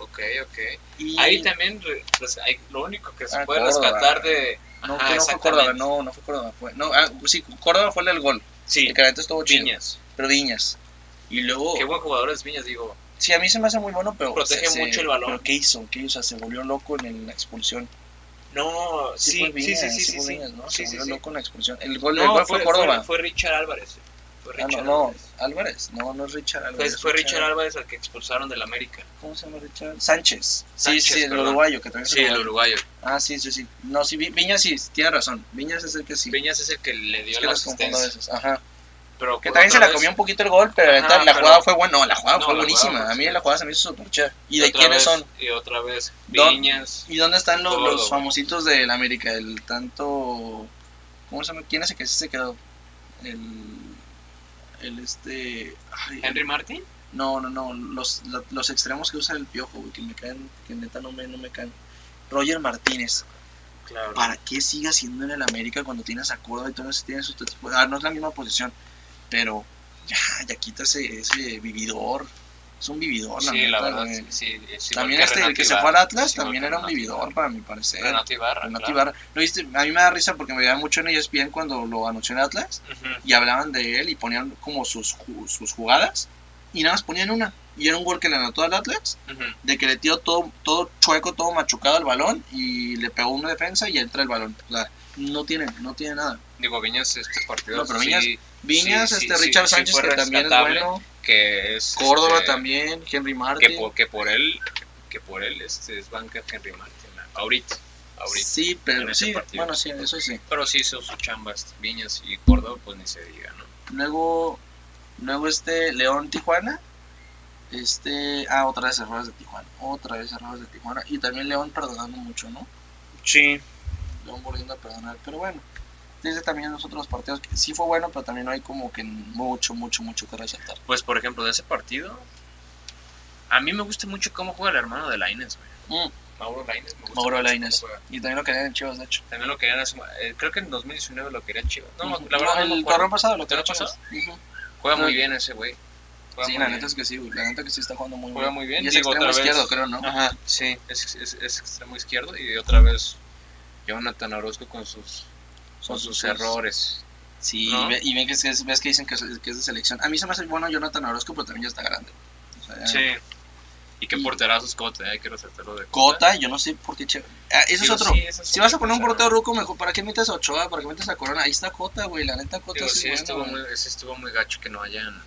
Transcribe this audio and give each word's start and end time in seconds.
Ok, 0.00 0.18
ok. 0.42 0.58
Y 0.98 1.18
Ahí 1.20 1.42
también, 1.42 1.80
pues, 2.18 2.38
hay, 2.38 2.58
lo 2.70 2.84
único 2.84 3.14
que 3.16 3.28
se 3.28 3.36
Ah, 3.36 3.44
puede 3.46 3.60
Córdoba. 3.60 3.90
rescatar 3.90 4.22
de. 4.22 4.58
No, 4.86 4.96
Ajá, 4.96 5.08
que 5.08 5.14
no 5.16 5.24
fue 5.24 5.38
Córdoba, 5.38 5.72
no, 5.74 6.02
no 6.02 6.12
fue 6.12 6.22
Córdoba. 6.24 6.52
Fue, 6.58 6.72
no, 6.74 6.92
ah, 6.92 7.10
sí, 7.26 7.42
Córdoba 7.60 7.92
fue 7.92 8.02
el 8.02 8.06
del 8.06 8.20
gol. 8.20 8.42
Sí, 8.66 8.86
El 8.88 8.94
Cadetes 8.94 9.20
estuvo 9.20 9.44
chido. 9.44 9.64
Viñas. 9.64 9.98
Pero 10.16 10.28
Viñas. 10.28 10.78
Y 11.30 11.40
luego. 11.42 11.74
Qué 11.74 11.84
buen 11.84 12.00
jugador 12.00 12.30
es 12.30 12.42
Viñas, 12.42 12.64
digo. 12.64 12.96
Sí, 13.18 13.32
a 13.32 13.38
mí 13.38 13.48
se 13.48 13.58
me 13.60 13.68
hace 13.68 13.78
muy 13.78 13.92
bueno, 13.92 14.14
pero. 14.18 14.34
Protege 14.34 14.66
se- 14.66 14.78
mucho 14.80 15.00
el 15.00 15.06
balón. 15.06 15.30
Pero 15.30 15.42
¿qué 15.42 15.52
hizo? 15.52 15.86
¿Qué 15.90 16.00
hizo? 16.00 16.22
Se 16.22 16.34
volvió 16.36 16.64
loco 16.64 16.96
en 17.02 17.26
la 17.26 17.32
expulsión. 17.32 17.88
No, 18.52 19.12
Sí, 19.16 19.32
sí, 19.32 19.52
sí, 19.52 19.76
sí, 19.76 19.90
sí, 19.90 20.00
sí 20.00 20.20
se 20.70 20.86
volvió 20.98 21.04
loco 21.16 21.30
en 21.30 21.34
la 21.34 21.40
expulsión. 21.40 21.78
El 21.80 21.98
gol, 21.98 22.18
el 22.18 22.24
No, 22.26 22.32
gol 22.34 22.46
fue, 22.46 22.58
fue, 22.58 22.64
Córdoba. 22.64 22.96
fue, 22.96 23.04
fue 23.04 23.18
Richard 23.18 23.54
Álvarez. 23.54 23.96
Fue 24.44 24.54
Ah, 24.62 24.66
no, 24.70 24.82
no, 24.82 25.02
Álvarez. 25.06 25.22
Álvarez. 25.38 25.90
No, 25.94 26.14
no 26.14 26.26
es 26.26 26.32
Richard 26.34 26.64
Álvarez. 26.66 26.92
Fue, 27.00 27.10
fue 27.10 27.22
Richard 27.22 27.42
Álvarez 27.42 27.76
al 27.76 27.86
que 27.86 27.96
expulsaron 27.96 28.48
del 28.48 28.60
América. 28.62 29.02
¿Cómo 29.20 29.34
se 29.34 29.46
llama 29.46 29.58
Richard? 29.62 29.94
Sánchez. 30.00 30.64
Sí, 30.76 30.82
Sánchez, 30.84 31.04
sí, 31.04 31.22
el 31.22 31.30
perdón. 31.30 31.46
uruguayo 31.48 31.80
que 31.80 31.90
también 31.90 32.04
es 32.06 32.10
Sí, 32.12 32.20
el 32.20 32.38
uruguayo. 32.38 32.76
Ah, 33.02 33.18
sí, 33.20 33.38
sí, 33.40 33.50
sí. 33.50 33.66
No, 33.84 34.04
sí, 34.04 34.16
Vi- 34.18 34.30
Viñas 34.30 34.60
sí, 34.62 34.76
tiene 34.92 35.10
razón. 35.10 35.44
Viñas 35.52 35.82
es 35.82 35.94
el 35.94 36.04
que 36.04 36.14
sí. 36.16 36.30
Viñas 36.30 36.60
es 36.60 36.68
el 36.68 36.78
que 36.78 36.92
le 36.94 37.20
es 37.20 37.26
dio 37.26 37.40
que 37.40 37.46
la 37.46 37.52
asistencia. 37.52 38.34
Ajá. 38.34 38.60
Pero 39.18 39.40
Que 39.40 39.50
también 39.52 39.70
se 39.70 39.78
la 39.78 39.86
vez- 39.86 39.94
comió 39.94 40.10
un 40.10 40.16
poquito 40.16 40.42
el 40.42 40.48
gol, 40.50 40.72
pero 40.74 40.90
la 40.92 40.98
Ajá, 40.98 41.18
la 41.18 41.24
pero- 41.32 41.38
jugada 41.46 41.62
fue 41.62 41.74
buena. 41.74 41.98
No, 41.98 42.04
la 42.04 42.14
jugada 42.16 42.38
No, 42.38 42.44
fue 42.44 42.54
la 42.54 42.58
buenísima. 42.60 42.90
jugada 42.92 43.12
a 43.12 43.14
mí 43.14 43.24
la 43.30 43.40
jugada 43.40 43.58
se 43.58 43.64
me 43.64 43.72
hizo 43.72 43.88
súper 43.90 44.10
chida. 44.10 44.34
¿Y 44.50 44.58
de 44.58 44.72
quiénes 44.72 44.90
vez- 44.90 45.02
son? 45.04 45.24
Y 45.38 45.48
otra 45.50 45.80
vez, 45.80 46.12
Viñas. 46.26 47.06
¿Y 47.08 47.16
dónde 47.16 47.38
están 47.38 47.62
los, 47.62 47.80
los 47.80 48.10
famositos 48.10 48.64
del 48.64 48.90
América? 48.90 49.32
El 49.32 49.62
tanto. 49.62 50.66
¿Cómo 51.30 51.42
se 51.44 51.52
llama? 51.54 51.64
¿Quién 51.68 51.82
es 51.84 51.90
el 51.92 51.96
que 51.96 52.06
se 52.06 52.28
quedó? 52.28 52.56
El. 53.22 53.38
El 54.86 54.98
este. 54.98 55.74
ay, 56.08 56.20
Henry 56.22 56.44
Martin. 56.44 56.82
No, 57.12 57.40
no, 57.40 57.48
no. 57.48 57.72
Los, 57.72 58.22
la- 58.26 58.42
los 58.50 58.70
extremos 58.70 59.10
que 59.10 59.16
usa 59.18 59.36
el 59.36 59.46
piojo, 59.46 59.78
güey, 59.78 59.92
que 59.92 60.02
me 60.02 60.14
caen. 60.14 60.48
Que 60.66 60.74
neta 60.74 61.00
no 61.00 61.12
me, 61.12 61.26
no 61.26 61.38
me 61.38 61.50
caen. 61.50 61.72
Roger 62.30 62.58
Martínez. 62.60 63.24
Claro. 63.86 64.14
¿Para 64.14 64.36
qué 64.38 64.60
sigue 64.60 64.88
haciendo 64.88 65.24
en 65.24 65.32
el 65.32 65.42
América 65.42 65.84
cuando 65.84 66.02
tienes 66.02 66.30
a 66.30 66.38
Córdoba 66.38 66.70
y 66.70 66.72
todo 66.72 66.88
eso 66.90 67.04
tiene 67.04 67.22
su? 67.22 67.34
Ah, 67.74 67.86
no 67.86 67.98
es 67.98 68.02
la 68.02 68.10
misma 68.10 68.30
posición. 68.30 68.72
Pero 69.30 69.64
ya, 70.06 70.16
ya 70.48 70.54
quita 70.56 70.82
ese, 70.84 71.20
ese 71.20 71.60
vividor. 71.60 72.26
Es 72.84 72.90
un 72.90 73.00
vividor, 73.00 73.42
la 73.42 73.50
Sí, 73.50 73.56
neta, 73.56 73.70
la 73.70 73.80
verdad, 73.80 74.02
güey. 74.04 74.14
sí, 74.16 74.24
sí, 74.28 74.44
es 74.70 74.90
igual 74.90 75.02
También 75.04 75.20
este, 75.22 75.34
el 75.36 75.40
Renato 75.46 75.56
que 75.56 75.64
se 75.64 75.76
fue 75.78 75.88
al 75.88 75.96
Atlas, 75.96 76.34
también 76.34 76.64
era 76.64 76.78
un 76.80 76.86
vividor, 76.86 77.16
Ibarra. 77.16 77.34
para 77.34 77.48
mi 77.48 77.60
parecer. 77.62 78.02
Renato 78.02 78.32
Ibarra, 78.34 78.60
Renato 78.64 78.84
claro. 78.84 78.92
Ibarra. 79.10 79.18
¿Lo 79.32 79.40
viste? 79.40 79.60
A 79.72 79.84
mí 79.84 79.88
me 79.90 80.00
da 80.02 80.10
risa 80.10 80.34
porque 80.34 80.52
me 80.52 80.58
veía 80.58 80.76
mucho 80.76 81.00
en 81.00 81.08
ESPN 81.08 81.48
cuando 81.50 81.86
lo 81.86 82.06
anunció 82.06 82.34
en 82.34 82.42
Atlas 82.42 82.82
y 83.24 83.32
hablaban 83.32 83.72
de 83.72 84.00
él 84.00 84.10
y 84.10 84.16
ponían 84.16 84.50
como 84.60 84.84
sus, 84.84 85.16
sus 85.48 85.72
jugadas 85.72 86.28
y 86.74 86.82
nada 86.82 86.92
más 86.92 87.02
ponían 87.02 87.30
una. 87.30 87.54
Y 87.78 87.88
era 87.88 87.96
un 87.96 88.04
gol 88.04 88.20
que 88.20 88.28
le 88.28 88.36
anotó 88.36 88.62
al 88.64 88.74
Atlas, 88.74 89.16
de 89.62 89.78
que 89.78 89.86
le 89.86 89.96
tiró 89.96 90.18
todo, 90.18 90.52
todo 90.62 90.90
chueco, 91.00 91.32
todo 91.32 91.52
machucado 91.52 91.96
al 91.96 92.04
balón 92.04 92.44
y 92.52 92.96
le 92.96 93.08
pegó 93.08 93.30
una 93.30 93.48
defensa 93.48 93.88
y 93.88 93.96
entra 93.96 94.20
el 94.20 94.28
balón. 94.28 94.54
O 94.68 94.72
sea, 94.74 94.90
no 95.16 95.44
tiene, 95.44 95.64
no 95.80 95.94
tiene 95.94 96.16
nada. 96.16 96.38
Digo, 96.58 96.82
Viñas, 96.82 97.16
este 97.16 97.40
partido. 97.48 97.78
No, 97.78 97.86
pero 97.86 97.98
sí, 98.00 98.38
Viñas- 98.62 99.08
sí, 99.08 99.24
este 99.24 99.36
sí, 99.38 99.42
Richard 99.46 99.68
Sánchez, 99.68 99.96
que 100.02 100.08
también 100.16 100.44
es 100.44 100.50
bueno. 100.60 101.02
Que 101.24 101.76
es 101.76 101.94
Córdoba 101.98 102.34
este, 102.40 102.46
también, 102.46 103.02
Henry 103.10 103.34
Martin. 103.34 103.68
que 103.68 103.76
por, 103.78 103.94
que 103.94 104.06
por 104.06 104.28
él 104.28 104.60
que 105.08 105.20
por 105.20 105.42
él 105.42 105.60
este 105.62 105.98
es 105.98 106.10
banca 106.10 106.42
Henry 106.50 106.72
Martin 106.72 107.10
ahorita 107.34 107.76
ahorita 108.18 108.46
Sí, 108.48 108.78
pero 108.84 109.14
sí, 109.14 109.32
partido. 109.32 109.64
bueno, 109.64 109.74
sí, 109.74 109.90
eso 109.90 110.20
sí. 110.20 110.40
pero 110.48 110.66
sí 110.66 110.78
hizo 110.78 111.00
su 111.02 111.16
chamba 111.16 111.52
este, 111.52 111.72
Viñas 111.80 112.22
y 112.26 112.36
Córdoba 112.38 112.78
pues 112.84 112.96
ni 112.96 113.06
se 113.06 113.24
diga 113.24 113.52
no 113.58 113.64
Luego, 113.90 114.58
luego 115.22 115.46
este 115.48 115.92
León 115.92 116.30
Tijuana. 116.30 116.80
Este, 117.70 118.46
ah, 118.50 118.66
otra 118.66 118.88
vez 118.88 118.98
errores 118.98 119.26
de 119.26 119.32
Tijuana. 119.32 119.68
Otra 119.80 120.16
vez 120.16 120.32
errores 120.32 120.60
de 120.60 120.66
Tijuana. 120.66 121.02
Y 121.08 121.18
también 121.18 121.48
León 121.48 121.70
perdonando 121.70 122.16
mucho, 122.16 122.48
¿no? 122.50 122.66
sí 123.24 123.60
León 124.24 124.42
volviendo 124.42 124.74
a 124.74 124.76
perdonar. 124.76 125.16
Pero 125.24 125.38
bueno, 125.38 125.60
desde 126.24 126.40
también 126.42 126.72
los 126.72 126.84
otros 126.84 127.06
partidos 127.06 127.38
que 127.40 127.56
sí 127.56 127.72
fue 127.74 127.86
bueno, 127.86 128.08
pero 128.08 128.24
también 128.24 128.46
no 128.46 128.50
hay 128.50 128.60
como 128.60 128.90
que 128.90 129.04
mucho, 129.04 129.74
mucho, 129.74 130.02
mucho 130.02 130.26
que 130.28 130.36
resaltar. 130.36 130.76
pues 130.86 131.02
por 131.02 131.16
ejemplo 131.18 131.44
de 131.44 131.50
ese 131.52 131.62
partido 131.62 132.18
a 133.50 133.60
mí 133.60 133.72
me 133.72 133.82
gusta 133.82 134.06
mucho 134.06 134.32
cómo 134.32 134.52
juega 134.54 134.72
el 134.72 134.76
hermano 134.78 135.08
de 135.10 135.18
Lainez 135.18 135.56
güey 135.56 135.74
Mm, 136.06 136.10
Mauro 136.40 136.64
gusta 137.02 137.14
Mauro 137.14 137.36
juega. 137.80 138.00
Y 138.10 138.16
también 138.20 138.36
lo 138.36 138.42
querían 138.42 138.66
en 138.66 138.72
Chivas, 138.72 138.98
de 138.98 139.04
hecho. 139.04 139.22
también 139.28 139.48
lo 139.48 139.58
querían 139.58 139.78
hace- 139.78 139.96
eh, 140.22 140.34
creo 140.36 140.50
que 140.50 140.60
en 140.60 140.70
2019 140.70 141.30
lo 141.30 141.44
querían 141.44 141.68
Chivas 141.68 141.90
no 141.98 142.04
la 142.30 142.38
verdad 142.38 142.54
No, 142.54 142.60
no 142.60 142.66
me 142.68 142.74
el 142.74 142.84
torneo 142.86 143.10
pasado 143.10 143.36
lo 143.36 143.46
¿Torneo 143.46 143.64
querían 143.64 143.86
Chivas. 143.86 143.98
Ujú. 144.30 144.38
juega 144.80 144.96
muy 144.96 145.12
bien 145.14 145.32
ese 145.34 145.52
güey 145.52 145.76
Juega 146.34 146.46
Sí, 146.48 146.52
la 146.58 146.64
bien. 146.64 146.72
neta 146.72 146.86
es 146.86 146.94
que 146.96 147.04
sí, 147.04 147.16
güey. 147.18 147.30
La 147.30 147.44
neta 147.48 147.62
que 147.62 147.70
sí 147.70 147.80
está 147.80 147.94
jugando 147.94 148.16
muy 148.16 148.32
Juega 148.32 148.48
bien. 148.48 148.54
muy 148.54 148.66
bien. 148.66 148.82
Y 148.84 148.88
es 148.88 148.94
Digo, 148.94 149.10
extremo 149.10 149.26
vez- 149.28 149.36
izquierdo, 149.36 149.68
creo, 149.68 149.86
¿no? 149.86 149.98
Ajá, 150.04 150.36
sí, 150.44 150.76
es, 150.88 151.14
es, 151.14 151.34
es 151.34 151.58
extremo 151.60 151.94
izquierdo 151.94 152.36
y 152.36 152.56
otra 152.56 152.80
vez 152.80 153.14
Jonathan 153.86 154.32
Orozco 154.32 154.66
con 154.66 154.84
sus, 154.84 155.26
con 155.86 155.98
sus 155.98 156.22
errores. 156.24 157.00
Sí, 157.40 157.70
¿No? 157.70 157.84
y, 157.84 157.88
ve- 157.94 158.00
y 158.02 158.14
ven 158.14 158.26
que, 158.26 158.32
es- 158.32 158.64
ves 158.64 158.80
que 158.80 158.88
dicen 158.88 159.04
que 159.06 159.14
es, 159.14 159.22
que 159.42 159.50
es 159.50 159.56
de 159.56 159.62
selección. 159.62 160.00
A 160.02 160.08
mí 160.08 160.16
se 160.18 160.26
me 160.26 160.32
hace 160.32 160.46
bueno 160.46 160.68
Jonathan 160.68 161.04
Orozco, 161.04 161.34
pero 161.34 161.44
también 161.44 161.64
ya 161.64 161.68
está 161.68 161.82
grande. 161.82 162.10
O 162.62 162.64
sea, 162.66 162.86
Sí. 162.86 162.98
Y 164.00 164.06
qué 164.06 164.16
Y- 164.16 164.22
porterazos 164.22 164.74
Cota, 164.74 165.14
eh, 165.14 165.20
resaltarlo 165.22 165.76
de 165.76 165.86
Cota, 165.86 166.34
yo 166.36 166.48
no 166.48 166.58
sé 166.58 166.74
por 166.74 166.96
qué. 166.96 167.06
che- 167.06 167.24
Ah, 167.52 167.60
eso 167.68 167.84
es 167.84 167.90
otro. 167.90 168.12
sí, 168.12 168.18
es 168.26 168.40
si 168.42 168.60
vas 168.60 168.74
a 168.74 168.78
poner 168.78 168.94
un 168.96 169.00
portero 169.00 169.30
¿no? 169.30 169.36
ruco, 169.36 169.54
mejor, 169.54 169.76
¿para 169.78 169.92
qué 169.92 170.02
metes 170.02 170.28
a 170.28 170.34
Ochoa? 170.34 170.68
¿Para 170.68 170.82
qué 170.82 170.88
metes 170.88 171.08
a 171.08 171.16
Corona? 171.16 171.42
Ahí 171.42 171.52
está 171.52 171.70
Cota, 171.70 172.04
güey. 172.06 172.24
La 172.24 172.36
neta 172.36 172.60
Cota 172.60 172.80
Digo, 172.80 172.88
sí, 172.88 173.08
es 173.08 173.20
estuvo 173.20 173.38
bueno, 173.38 173.52
muy, 173.52 173.72
ese 173.72 173.88
estuvo 173.88 174.16
muy 174.16 174.32
gacho 174.32 174.60
que 174.60 174.68
no 174.68 174.82
hayan. 174.82 175.22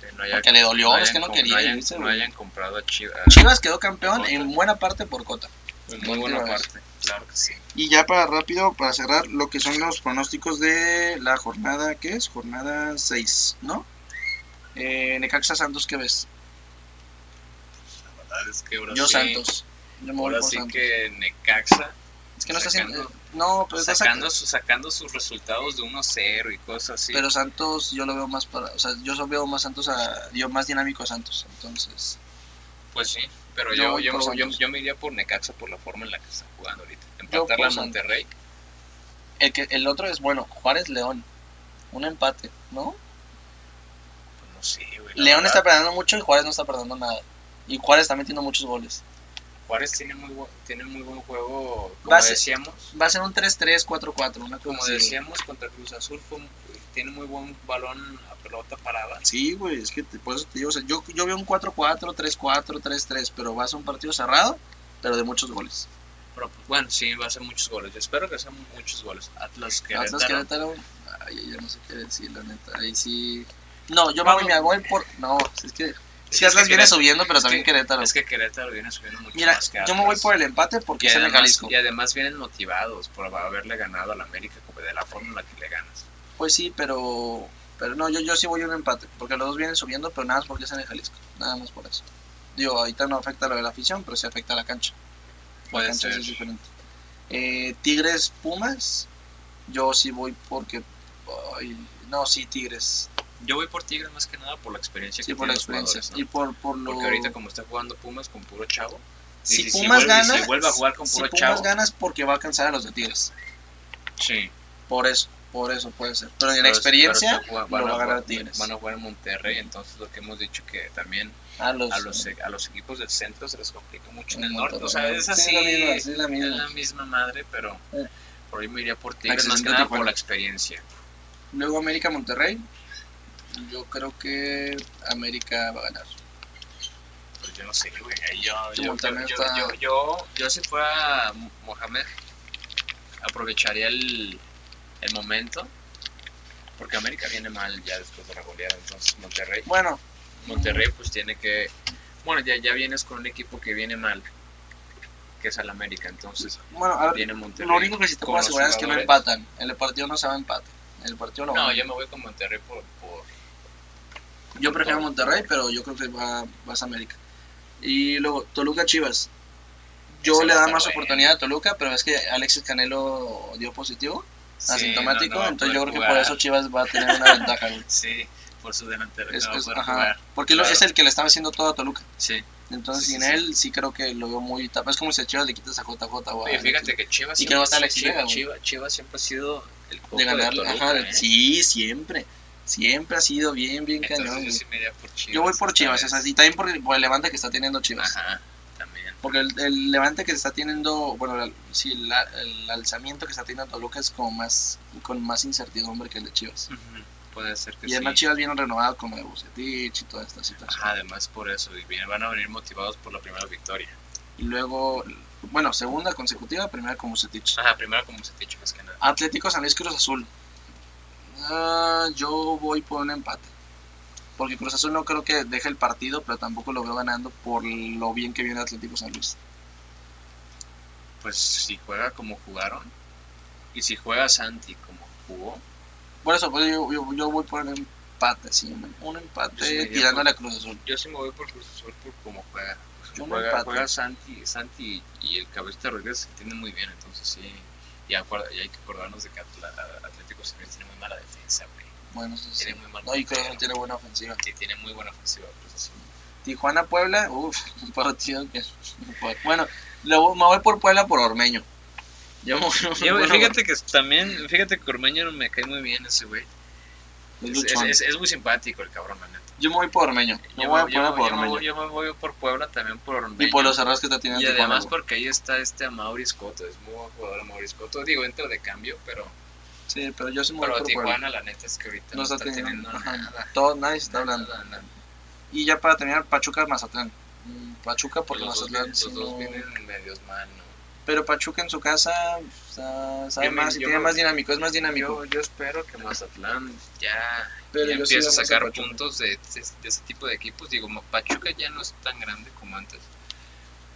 Que, 0.00 0.10
no 0.12 0.24
haya, 0.24 0.40
le 0.40 0.60
dolió, 0.62 0.96
es 0.96 1.02
hayan 1.10 1.12
que 1.14 1.20
no 1.20 1.32
quería 1.32 1.56
hayan, 1.58 1.78
irse, 1.78 1.98
no 1.98 2.08
hayan 2.08 2.32
comprado 2.32 2.76
a 2.76 2.84
Chivas. 2.84 3.18
Chivas 3.28 3.60
quedó 3.60 3.78
campeón 3.78 4.18
Cota. 4.18 4.30
en 4.30 4.52
buena 4.54 4.76
parte 4.76 5.06
por 5.06 5.24
Cota. 5.24 5.48
En 5.90 6.00
muy 6.02 6.18
buena 6.18 6.44
parte, 6.44 6.80
claro 7.02 7.26
que 7.26 7.36
sí. 7.36 7.52
Y 7.74 7.88
ya 7.88 8.04
para 8.06 8.26
rápido, 8.26 8.72
para 8.74 8.92
cerrar, 8.92 9.26
lo 9.28 9.48
que 9.48 9.60
son 9.60 9.78
los 9.78 10.00
pronósticos 10.00 10.58
de 10.60 11.18
la 11.20 11.36
jornada, 11.36 11.94
¿qué 11.94 12.10
es? 12.14 12.28
Jornada 12.28 12.96
6, 12.98 13.56
¿no? 13.62 13.84
Eh, 14.74 15.18
Necaxa 15.20 15.54
Santos, 15.56 15.86
¿qué 15.86 15.96
ves? 15.96 16.26
La 18.04 18.22
verdad 18.22 18.48
es 18.50 18.62
que 18.62 18.76
ahora 18.76 18.94
Yo 18.94 19.06
sí, 19.06 19.12
Santos. 19.12 19.64
Yo 20.04 20.14
me 20.14 20.20
Ahora 20.20 20.42
sí 20.42 20.56
Santos. 20.56 20.72
que 20.72 21.10
Necaxa 21.18 21.90
Es 22.38 22.44
que 22.44 22.52
no 22.52 22.58
está 22.58 22.68
haciendo... 22.68 23.10
No, 23.34 23.66
pero 23.68 23.82
sacando, 23.82 24.30
su- 24.30 24.46
sacando 24.46 24.90
sus 24.90 25.12
resultados 25.12 25.76
de 25.76 25.82
1-0 25.82 26.54
y 26.54 26.58
cosas 26.58 27.00
así. 27.02 27.12
Pero 27.12 27.30
Santos 27.30 27.90
yo 27.90 28.06
lo 28.06 28.14
veo 28.14 28.28
más 28.28 28.46
para... 28.46 28.66
O 28.72 28.78
sea, 28.78 28.92
yo 29.02 29.14
solo 29.14 29.28
veo 29.28 29.46
más 29.46 29.62
Santos 29.62 29.88
a... 29.88 30.30
Yo 30.32 30.48
más 30.48 30.66
dinámico 30.66 31.02
a 31.02 31.06
Santos, 31.06 31.44
entonces... 31.50 32.18
Pues 32.98 33.10
sí, 33.10 33.20
pero 33.54 33.74
Yo 33.74 33.98
yo, 34.00 34.20
yo, 34.20 34.32
yo, 34.34 34.48
yo 34.48 34.68
me 34.68 34.80
iría 34.80 34.94
por 34.96 35.12
Necaxa 35.12 35.52
por 35.52 35.70
la 35.70 35.78
forma 35.78 36.04
en 36.04 36.10
la 36.10 36.18
que 36.18 36.28
está 36.28 36.44
jugando 36.56 36.82
ahorita. 36.82 37.06
Empatarla 37.20 37.66
a. 37.68 37.70
Monterrey. 37.70 38.26
El, 39.38 39.52
que, 39.52 39.68
el 39.70 39.86
otro 39.86 40.08
es, 40.08 40.18
bueno, 40.20 40.46
Juárez-León. 40.50 41.22
Un 41.92 42.04
empate, 42.04 42.50
¿no? 42.72 42.96
Pues 44.40 44.52
no 44.56 44.62
sé, 44.62 45.00
güey. 45.00 45.14
León 45.14 45.42
verdad. 45.42 45.46
está 45.46 45.62
perdiendo 45.62 45.92
mucho 45.92 46.16
y 46.18 46.20
Juárez 46.20 46.44
no 46.44 46.50
está 46.50 46.64
perdiendo 46.64 46.96
nada. 46.96 47.20
Y 47.68 47.78
Juárez 47.78 48.02
está 48.02 48.16
metiendo 48.16 48.42
muchos 48.42 48.66
goles. 48.66 49.02
Juárez 49.68 49.92
tiene 49.92 50.14
muy, 50.14 50.34
tiene 50.66 50.84
muy 50.84 51.02
buen 51.02 51.20
juego, 51.20 51.94
como 52.02 52.10
Va 52.10 52.18
a 52.18 52.22
ser- 52.22 52.30
decíamos. 52.32 52.74
Va 53.00 53.06
a 53.06 53.10
ser 53.10 53.20
un 53.20 53.32
3-3, 53.34 53.84
4-4, 53.86 54.36
una 54.38 54.56
cosa 54.58 54.62
Como 54.64 54.84
decíamos 54.86 55.40
contra 55.42 55.68
Cruz 55.68 55.92
Azul, 55.92 56.20
fue 56.26 56.38
tiene 56.98 57.12
muy 57.12 57.26
buen 57.26 57.56
balón 57.64 58.18
a 58.28 58.34
pelota 58.42 58.76
parada. 58.76 59.20
Sí, 59.22 59.52
güey, 59.54 59.80
es 59.80 59.92
que 59.92 60.02
te- 60.02 60.18
por 60.18 60.34
eso 60.34 60.46
te 60.52 60.58
digo, 60.58 60.70
o 60.70 60.72
sea, 60.72 60.82
yo, 60.84 61.04
yo 61.14 61.26
veo 61.26 61.36
un 61.36 61.46
4-4, 61.46 62.12
3-4, 62.12 62.80
3-3, 62.82 63.32
pero 63.36 63.54
va 63.54 63.62
a 63.64 63.68
ser 63.68 63.76
un 63.76 63.84
partido 63.84 64.12
cerrado, 64.12 64.58
pero 65.00 65.16
de 65.16 65.22
muchos 65.22 65.50
goles. 65.52 65.86
Pero 66.34 66.48
pues, 66.48 66.66
bueno, 66.66 66.90
sí, 66.90 67.14
va 67.14 67.26
a 67.26 67.30
ser 67.30 67.42
muchos 67.42 67.68
goles. 67.68 67.92
Yo 67.92 68.00
espero 68.00 68.28
que 68.28 68.36
sean 68.38 68.54
muchos 68.74 69.04
goles. 69.04 69.30
Atlas 69.36 69.80
que 69.80 69.94
Atlas 69.94 70.24
Querétaro, 70.24 70.74
ay, 71.26 71.50
ya 71.52 71.60
no 71.60 71.68
sé 71.68 71.78
qué 71.86 71.94
decir, 71.94 72.30
la 72.32 72.42
neta, 72.42 72.78
ahí 72.78 72.94
sí... 72.96 73.46
No, 73.88 74.10
yo 74.12 74.24
voy, 74.24 74.44
me 74.44 74.58
voy 74.60 74.80
por... 74.80 75.04
No, 75.18 75.38
es 75.62 75.72
que... 75.72 75.84
Es 76.30 76.36
Sí, 76.36 76.44
Atlas 76.44 76.64
que 76.64 76.68
viene 76.70 76.82
Querétaro- 76.84 76.94
subiendo, 76.96 77.24
pero 77.26 77.40
también 77.40 77.62
que- 77.64 77.72
Querétaro. 77.72 78.02
Es 78.02 78.12
que 78.12 78.24
Querétaro 78.24 78.70
viene 78.70 78.90
subiendo 78.90 79.20
mucho 79.20 79.34
Mira, 79.36 79.54
más 79.54 79.70
que 79.70 79.78
yo 79.86 79.94
me 79.94 80.04
voy 80.04 80.16
por 80.16 80.34
el 80.34 80.42
empate 80.42 80.80
porque 80.80 81.06
y 81.06 81.08
es 81.08 81.14
en 81.14 81.20
el 81.20 81.24
además, 81.26 81.40
Jalisco. 81.40 81.68
y 81.70 81.74
además 81.76 82.12
vienen 82.12 82.36
motivados 82.36 83.08
por 83.08 83.34
haberle 83.34 83.76
ganado 83.78 84.12
al 84.12 84.20
América 84.20 84.56
de 84.76 84.92
la 84.92 85.04
forma 85.06 85.28
en 85.28 85.34
la 85.36 85.42
que 85.42 85.58
le 85.60 85.68
ganas. 85.70 86.04
Pues 86.38 86.54
sí, 86.54 86.72
pero... 86.74 87.46
Pero 87.78 87.94
no, 87.94 88.08
yo, 88.08 88.18
yo 88.20 88.34
sí 88.34 88.46
voy 88.48 88.62
a 88.62 88.66
un 88.66 88.72
empate, 88.72 89.06
porque 89.18 89.36
los 89.36 89.46
dos 89.46 89.56
vienen 89.56 89.76
subiendo, 89.76 90.10
pero 90.10 90.24
nada 90.26 90.40
más 90.40 90.48
porque 90.48 90.64
es 90.64 90.72
en 90.72 90.80
el 90.80 90.86
Jalisco, 90.86 91.14
nada 91.38 91.54
más 91.56 91.70
por 91.70 91.86
eso. 91.86 92.02
Digo, 92.56 92.76
ahorita 92.76 93.06
no 93.06 93.16
afecta 93.16 93.46
lo 93.46 93.54
de 93.54 93.62
la 93.62 93.68
afición, 93.68 94.02
pero 94.02 94.16
sí 94.16 94.26
afecta 94.26 94.54
a 94.54 94.56
la 94.56 94.64
cancha. 94.64 94.94
La 95.66 95.70
Puede 95.70 95.86
cancha 95.88 96.10
ser. 96.10 96.18
es 96.18 96.26
diferente. 96.26 96.64
Eh, 97.30 97.76
Tigres 97.82 98.32
Pumas, 98.42 99.06
yo 99.68 99.92
sí 99.94 100.10
voy 100.10 100.34
porque. 100.48 100.82
ay, 101.56 101.76
no, 102.08 102.26
sí, 102.26 102.46
Tigres. 102.46 103.10
Yo 103.46 103.54
voy 103.54 103.68
por 103.68 103.84
Tigres 103.84 104.10
más 104.12 104.26
que 104.26 104.38
nada 104.38 104.56
por 104.56 104.72
la 104.72 104.78
experiencia 104.78 105.22
Sí, 105.22 105.30
que 105.30 105.36
por 105.36 105.46
la 105.46 105.54
experiencia. 105.54 106.00
Y 106.16 106.24
por, 106.24 106.52
por 106.56 106.76
lo. 106.76 106.90
Porque 106.92 107.04
ahorita 107.06 107.30
como 107.30 107.46
está 107.48 107.62
jugando 107.68 107.94
Pumas 107.94 108.28
con 108.28 108.42
puro 108.42 108.64
chavo, 108.64 108.98
si 109.44 109.70
si 109.70 109.82
Pumas 109.82 110.02
y 110.02 110.06
gana. 110.06 110.36
si 110.36 110.46
vuelve 110.46 110.66
a 110.66 110.72
jugar 110.72 110.94
con 110.94 111.06
si 111.06 111.18
puro 111.18 111.30
Pumas 111.30 111.40
chavo. 111.40 111.62
gana 111.62 111.84
es 111.84 111.92
porque 111.92 112.24
va 112.24 112.32
a 112.32 112.34
alcanzar 112.36 112.66
a 112.66 112.70
los 112.72 112.82
de 112.82 112.90
Tigres. 112.90 113.32
sí. 114.16 114.50
Por 114.88 115.06
eso, 115.06 115.28
por 115.52 115.72
eso 115.72 115.90
puede 115.90 116.14
ser. 116.14 116.28
Pero 116.38 116.50
en 116.52 116.56
Pero- 116.58 116.62
la 116.64 116.68
experiencia 116.68 117.40
pero 117.46 117.66
van 117.68 117.82
lo 117.82 117.88
va 117.88 117.94
a 117.94 117.98
ganar 117.98 118.06
jugar- 118.16 118.22
Tigres. 118.24 118.58
Van 118.58 118.72
a 118.72 118.74
jugar 118.76 118.94
en 118.94 119.00
Monterrey, 119.02 119.58
entonces 119.58 119.98
lo 119.98 120.10
que 120.10 120.20
hemos 120.20 120.38
dicho 120.38 120.62
que 120.70 120.90
también 120.94 121.32
a 121.58 121.72
los. 121.72 121.90
a 121.92 121.98
los, 122.00 122.26
a 122.44 122.48
los 122.50 122.68
equipos 122.68 122.98
del 122.98 123.08
centro 123.08 123.48
se 123.48 123.56
les 123.58 123.72
complica 123.72 124.10
mucho 124.12 124.38
en 124.38 124.44
el 124.44 124.52
norte. 124.52 124.76
O 124.82 124.88
sea, 124.88 125.08
es 125.08 125.24
Sí, 125.26 125.32
así, 125.32 125.52
la 125.52 126.28
misma, 126.28 126.54
es 126.56 126.58
la 126.58 126.68
misma 126.68 127.04
madre, 127.06 127.44
pero 127.50 127.78
Eh. 127.92 128.06
por 128.50 128.60
ahí 128.60 128.68
me 128.68 128.80
iría 128.82 128.94
por 128.96 129.14
Tigres 129.14 129.46
más 129.46 129.62
que 129.62 129.70
nada 129.70 129.88
por 129.88 130.04
la 130.04 130.10
experiencia. 130.10 130.82
Luego 131.52 131.78
América 131.78 132.10
Monterrey. 132.10 132.58
Yo 133.72 133.84
creo 133.86 134.16
que 134.18 134.76
América 135.10 135.72
va 135.72 135.80
a 135.80 135.84
ganar. 135.84 136.04
Pues 137.40 137.54
yo 137.54 137.64
no 137.64 137.72
sé, 137.72 137.90
güey. 138.02 138.14
Yo, 138.42 138.54
yo, 138.74 138.94
yo, 139.80 140.26
yo 140.36 140.50
si 140.50 140.60
fuera 140.60 141.32
Mohamed, 141.64 142.04
aprovecharía 143.22 143.88
el, 143.88 144.38
el 145.00 145.12
momento. 145.12 145.66
Porque 146.78 146.96
América 146.96 147.26
viene 147.28 147.50
mal 147.50 147.82
ya 147.82 147.98
después 147.98 148.26
de 148.28 148.34
la 148.34 148.42
goleada. 148.42 148.76
Entonces 148.76 149.18
Monterrey, 149.18 149.62
Bueno, 149.66 149.98
Monterrey 150.46 150.88
pues 150.96 151.10
tiene 151.10 151.34
que... 151.36 151.68
Bueno, 152.24 152.40
ya, 152.44 152.56
ya 152.56 152.72
vienes 152.72 153.04
con 153.04 153.18
un 153.18 153.26
equipo 153.26 153.60
que 153.60 153.74
viene 153.74 153.96
mal. 153.96 154.22
Que 155.42 155.48
es 155.48 155.58
el 155.58 155.68
América. 155.70 156.08
Entonces 156.08 156.58
bueno, 156.70 156.94
a 156.94 157.06
ver, 157.06 157.14
viene 157.14 157.34
Monterrey. 157.34 157.68
Lo 157.68 157.76
único 157.76 157.98
que 157.98 158.06
sí 158.08 158.16
te 158.16 158.24
puedo 158.26 158.38
asegurar 158.38 158.70
es 158.70 158.76
que 158.76 158.86
no 158.86 158.94
empatan. 158.94 159.46
En 159.58 159.70
el 159.70 159.76
partido 159.76 160.06
no 160.06 160.16
se 160.16 160.26
va 160.28 160.34
a 160.34 160.36
empate. 160.36 160.66
El 161.04 161.16
partido 161.16 161.46
No, 161.46 161.52
van. 161.54 161.74
yo 161.74 161.84
me 161.84 161.92
voy 161.92 162.06
con 162.06 162.20
Monterrey 162.20 162.58
por... 162.66 162.82
por 163.00 163.24
Yo 164.60 164.72
prefiero 164.72 165.00
Monterrey, 165.00 165.44
pero 165.48 165.70
yo 165.70 165.82
creo 165.82 165.96
que 165.96 166.08
va, 166.08 166.44
vas 166.64 166.82
a 166.82 166.86
América. 166.86 167.16
Y 167.80 168.18
luego, 168.18 168.44
Toluca 168.52 168.84
Chivas. 168.84 169.30
Yo 170.22 170.42
le 170.42 170.54
da 170.54 170.66
más 170.66 170.86
oportunidad 170.88 171.32
a 171.32 171.38
Toluca, 171.38 171.76
pero 171.78 171.92
es 171.92 172.02
que 172.02 172.16
Alexis 172.16 172.64
Canelo 172.64 173.52
dio 173.56 173.72
positivo, 173.72 174.24
Sí, 174.58 174.72
asintomático, 174.72 175.34
no, 175.36 175.42
no 175.42 175.48
entonces 175.50 175.74
yo 175.74 175.82
creo 175.82 175.94
que 175.94 176.00
por 176.06 176.16
eso 176.18 176.36
Chivas 176.36 176.68
va 176.74 176.82
a 176.82 176.86
tener 176.86 177.14
una 177.16 177.32
ventaja. 177.38 177.68
güey. 177.68 177.84
Sí, 177.86 178.26
por 178.62 178.74
su 178.74 178.86
delantero 178.88 179.30
Es- 179.30 179.46
es- 179.56 179.68
ajá, 179.68 179.92
jugar. 179.92 180.18
porque 180.34 180.54
Claro. 180.54 180.68
es 180.68 180.82
el 180.82 180.92
que 180.94 181.02
le 181.04 181.08
estaba 181.08 181.28
haciendo 181.28 181.50
todo 181.52 181.70
a 181.70 181.74
Toluca. 181.74 182.02
Sí. 182.16 182.42
Entonces, 182.70 183.06
sin 183.06 183.22
sí. 183.22 183.26
él, 183.30 183.54
sí 183.56 183.70
creo 183.70 183.92
que 183.92 184.12
lo 184.14 184.28
veo 184.28 184.40
muy 184.40 184.68
tapado. 184.68 184.90
Es 184.90 184.96
como 184.98 185.10
si 185.12 185.22
a 185.22 185.26
Chivas 185.26 185.46
le 185.46 185.54
quitas 185.54 185.78
a 185.78 185.82
JJ 185.84 186.32
Oye, 186.34 186.58
fíjate 186.58 186.94
que 186.96 187.08
Chivas 187.08 187.40
Y 187.40 187.46
que 187.46 187.54
no 187.54 187.62
está 187.62 187.76
Alexis 187.78 188.02
Chivas. 188.02 188.26
Chivas, 188.26 188.60
Chivas 188.62 188.92
siempre 188.92 189.16
ha 189.16 189.18
sido 189.20 189.64
el 189.90 190.00
de 190.18 190.24
ganar. 190.24 190.50
Toluca, 190.54 190.72
ajá, 190.72 190.98
¿eh? 190.98 191.12
Sí, 191.14 191.62
siempre. 191.62 192.26
Siempre 192.66 193.16
ha 193.16 193.20
sido 193.22 193.52
bien, 193.52 193.86
bien 193.86 194.02
Entonces 194.04 194.26
cañón. 194.28 194.44
yo 194.44 194.52
sí 194.52 194.64
me 194.70 194.78
por 195.00 195.14
Chivas. 195.14 195.34
Yo 195.34 195.42
voy 195.42 195.52
por 195.54 195.72
Chivas, 195.72 196.04
o 196.04 196.08
sea, 196.08 196.20
y 196.22 196.34
también 196.34 196.54
por, 196.54 196.82
por 196.82 196.96
el 196.96 197.00
levante 197.00 197.30
que 197.30 197.36
está 197.36 197.48
teniendo 197.48 197.80
Chivas. 197.80 198.14
Ajá. 198.14 198.40
Porque 199.20 199.38
el, 199.40 199.58
el 199.58 199.90
levante 199.90 200.24
que 200.24 200.30
se 200.32 200.36
está 200.36 200.52
teniendo, 200.52 201.16
bueno, 201.16 201.42
el, 201.42 201.52
sí, 201.72 201.94
la- 201.96 202.22
el 202.40 202.70
alzamiento 202.70 203.26
que 203.26 203.32
está 203.32 203.42
teniendo 203.44 203.70
Toluca 203.72 203.98
es 203.98 204.10
como 204.10 204.30
más, 204.30 204.78
con 205.02 205.20
más 205.20 205.44
incertidumbre 205.44 206.08
que 206.08 206.18
el 206.18 206.24
de 206.24 206.32
Chivas. 206.32 206.68
Puede 207.34 207.54
ser 207.56 207.76
que 207.76 207.88
Y 207.88 207.92
además 207.94 208.12
sí. 208.12 208.20
Chivas 208.20 208.36
viene 208.36 208.54
renovado 208.54 208.96
con 208.96 209.10
lo 209.10 209.16
de 209.16 209.22
Bucetich 209.24 210.02
y 210.02 210.04
toda 210.04 210.22
esta 210.24 210.42
situación. 210.44 210.80
Ajá, 210.80 210.92
además 210.92 211.26
por 211.28 211.50
eso. 211.50 211.76
Y 211.76 211.84
bien, 211.84 212.08
van 212.08 212.22
a 212.22 212.28
venir 212.30 212.48
motivados 212.48 212.96
por 212.96 213.12
la 213.12 213.18
primera 213.20 213.44
victoria. 213.46 213.88
Y 214.38 214.44
luego, 214.44 215.04
bueno, 215.50 215.72
segunda 215.72 216.12
consecutiva, 216.14 216.68
primera 216.68 216.94
con 216.96 217.10
Bucetich. 217.10 217.58
Ajá, 217.58 217.76
primero 217.76 218.04
como 218.06 218.22
se 218.22 218.32
te 218.32 218.40
dicho 218.40 218.58
más 218.60 218.72
que 218.72 218.82
nada. 218.84 218.96
Atlético 219.00 219.50
San 219.50 219.62
Luis 219.62 219.74
Cruz 219.74 219.94
Azul. 219.94 220.26
Ah, 221.50 222.08
yo 222.14 222.30
voy 222.60 222.82
por 222.82 223.00
un 223.02 223.10
empate. 223.10 223.48
Porque 224.38 224.56
Cruz 224.56 224.72
Azul 224.72 224.92
no 224.94 225.04
creo 225.04 225.22
que 225.24 225.44
deje 225.44 225.68
el 225.68 225.76
partido, 225.76 226.22
pero 226.22 226.38
tampoco 226.38 226.72
lo 226.72 226.82
veo 226.82 226.94
ganando 226.94 227.28
por 227.44 227.62
lo 227.64 228.14
bien 228.14 228.32
que 228.32 228.42
viene 228.44 228.60
Atlético 228.60 228.96
San 228.96 229.12
Luis. 229.12 229.36
Pues 231.20 231.36
si 231.36 231.76
juega 231.84 232.10
como 232.12 232.38
jugaron 232.46 232.82
y 233.74 233.82
si 233.82 233.96
juega 233.96 234.28
Santi 234.28 234.74
como 234.76 235.00
jugó, 235.26 235.58
Por 236.22 236.34
eso, 236.34 236.50
pues, 236.50 236.70
yo, 236.70 236.90
yo, 236.92 237.12
yo 237.14 237.30
voy 237.30 237.44
por 237.44 237.62
un 237.62 237.76
empate, 237.76 238.52
sí, 238.52 238.72
un, 238.72 239.16
sí 239.16 239.24
empate 239.24 239.72
iría 239.74 239.88
tirándole 239.92 240.30
a 240.30 240.34
Cruz 240.34 240.56
Azul. 240.56 240.78
yo 240.86 240.96
sí 240.96 241.08
me 241.08 241.14
voy 241.16 241.32
por 241.32 241.50
Cruz 241.50 241.66
Azul 241.74 241.92
por 242.04 242.12
cómo 242.24 242.44
juega. 242.52 242.76
Yo 243.16 243.24
un 243.24 243.30
Juega, 243.30 243.48
empate. 243.48 243.64
juega 243.64 243.88
Santi, 243.88 244.46
Santi 244.46 245.02
y 245.22 245.38
el 245.38 245.48
Cabecita 245.50 245.90
Rodríguez 245.90 246.18
se 246.20 246.28
entienden 246.28 246.60
muy 246.60 246.70
bien, 246.72 246.88
entonces 246.90 247.26
sí. 247.26 247.52
Y, 248.08 248.14
acuerda- 248.14 248.52
y 248.54 248.60
hay 248.60 248.68
que 248.68 248.76
acordarnos 248.76 249.22
de 249.24 249.30
que 249.30 249.40
Atlético 249.40 250.44
San 250.44 250.58
Luis 250.60 250.70
tiene 250.70 250.84
muy 250.86 250.96
mala 251.00 251.16
defensa, 251.16 251.66
güey. 251.74 251.87
Bueno, 252.14 252.34
eso 252.34 252.48
sí. 252.52 252.64
Tiene 252.66 252.80
muy 252.80 252.92
mal 252.92 253.04
No, 253.04 253.14
y 253.14 253.24
portero. 253.24 253.46
Azul 253.48 253.58
tiene 253.58 253.74
buena 253.74 253.94
ofensiva. 253.94 254.36
Sí, 254.44 254.52
tiene 254.54 254.74
muy 254.76 254.92
buena 254.92 255.10
ofensiva. 255.10 255.46
Cruz 255.60 255.74
Azul. 255.74 255.94
Tijuana 256.44 256.84
Puebla, 256.84 257.30
uff, 257.30 257.56
un 257.82 257.92
partido 257.92 258.46
que. 258.52 258.62
Bueno, 259.44 259.66
voy- 260.04 260.36
me 260.38 260.44
voy 260.44 260.60
por 260.60 260.78
Puebla 260.80 261.06
por 261.06 261.20
Ormeño. 261.20 261.62
Yo 262.44 262.58
Yo, 263.00 263.14
bueno, 263.18 263.34
fíjate 263.34 263.64
que 263.64 263.74
también, 263.90 264.48
fíjate 264.48 264.78
que 264.78 264.90
Ormeño 264.90 265.30
me 265.32 265.50
cae 265.50 265.64
muy 265.66 265.82
bien 265.82 266.06
ese 266.06 266.24
güey. 266.24 266.44
es 267.42 267.64
Es, 267.64 267.82
es- 267.82 268.00
es 268.02 268.16
muy 268.16 268.26
simpático 268.26 268.82
el 268.82 268.90
cabrón, 268.90 269.18
la 269.20 269.26
neta. 269.26 269.40
Yo 269.58 269.70
me 269.70 269.76
voy 269.76 269.88
por 269.88 270.08
Ormeño. 270.08 270.38
Yo 270.56 270.68
voy 270.68 270.92
yo, 270.92 271.14
por 271.16 271.32
Ormeño. 271.32 271.50
voy- 271.50 271.64
yo 271.64 271.76
me 271.76 271.86
voy 271.88 272.12
por 272.14 272.32
Puebla 272.34 272.68
también 272.68 272.98
por 273.00 273.16
Ormeño. 273.16 273.42
Y 273.46 273.50
por 273.50 273.64
los 273.64 273.76
errores 273.78 273.98
que 274.00 274.06
está 274.06 274.20
teniendo 274.20 274.40
Y 274.42 274.46
además 274.50 274.86
porque 274.86 275.16
ahí 275.16 275.26
está 275.26 275.58
este 275.58 275.90
Maurice 275.90 276.34
Coto, 276.36 276.64
es 276.66 276.78
muy 276.82 276.94
buen 276.94 277.10
jugador 277.10 277.44
Maurice 277.44 277.74
Coto. 277.76 278.04
Digo, 278.04 278.24
entra 278.24 278.46
de 278.46 278.60
cambio, 278.60 278.96
pero, 279.04 279.26
Sí, 279.88 280.12
pero 280.16 280.28
yo 280.30 280.44
sí 280.44 280.52
me 280.52 280.60
voy 280.60 280.68
pero 280.68 280.78
por 280.84 280.92
Puebla. 280.92 281.14
Tijuana 281.16 281.30
la 281.30 281.42
neta 281.42 281.66
es 281.66 281.76
que 281.78 281.88
ahorita 281.88 282.14
No 282.16 282.22
está 282.22 282.34
está, 282.36 282.44
teniendo- 282.46 282.92
nada. 282.92 283.48
Todo, 283.52 283.74
nadie 283.74 283.96
está 283.98 284.24
Nada, 284.24 284.34
hablando. 284.44 284.64
nada. 284.70 284.82
Y 285.50 285.64
ya 285.64 285.80
para 285.80 285.96
terminar, 285.96 286.24
Pachuca 286.26 286.64
Mazatlán. 286.66 287.10
Mm, 287.44 287.72
Pachuca 287.82 288.22
porque 288.22 288.44
los 288.44 288.60
dos, 288.60 288.70
Mazatlán 288.70 288.92
dos 289.14 289.30
no- 289.32 289.38
vienen 289.38 289.86
medios 289.86 290.20
mal, 290.28 290.46
¿no? 290.56 290.62
Pero 291.06 291.24
Pachuca 291.24 291.62
en 291.62 291.70
su 291.70 291.80
casa 291.80 292.12
o 292.38 292.72
sea, 292.74 293.30
sabe 293.30 293.46
Yo 293.46 293.52
me- 293.52 293.62
más 293.62 293.74
y 293.76 293.78
tiene 293.78 293.94
me- 293.94 294.00
más 294.00 294.14
dinámico, 294.14 294.52
es 294.52 294.58
más 294.58 294.72
dinámico. 294.72 295.24
Yo, 295.24 295.30
yo 295.30 295.40
espero 295.40 295.84
que 295.86 295.96
Mazatlán 295.96 296.70
ya, 297.00 297.50
Pero 297.72 297.86
ya 297.86 297.96
yo 297.96 298.04
sí 298.04 298.14
empiece 298.16 298.28
a 298.28 298.44
sacar 298.44 298.70
puntos 298.72 299.16
de, 299.16 299.28
de- 299.28 299.64
de 299.80 299.88
ese 299.88 300.02
tipo 300.02 300.26
de 300.26 300.34
equipos. 300.34 300.68
Digo, 300.68 300.86
Pachuca 301.10 301.50
ya 301.56 301.70
no 301.70 301.80
es 301.80 301.94
tan 302.02 302.20
grande 302.20 302.50
como 302.60 302.76
antes, 302.76 303.00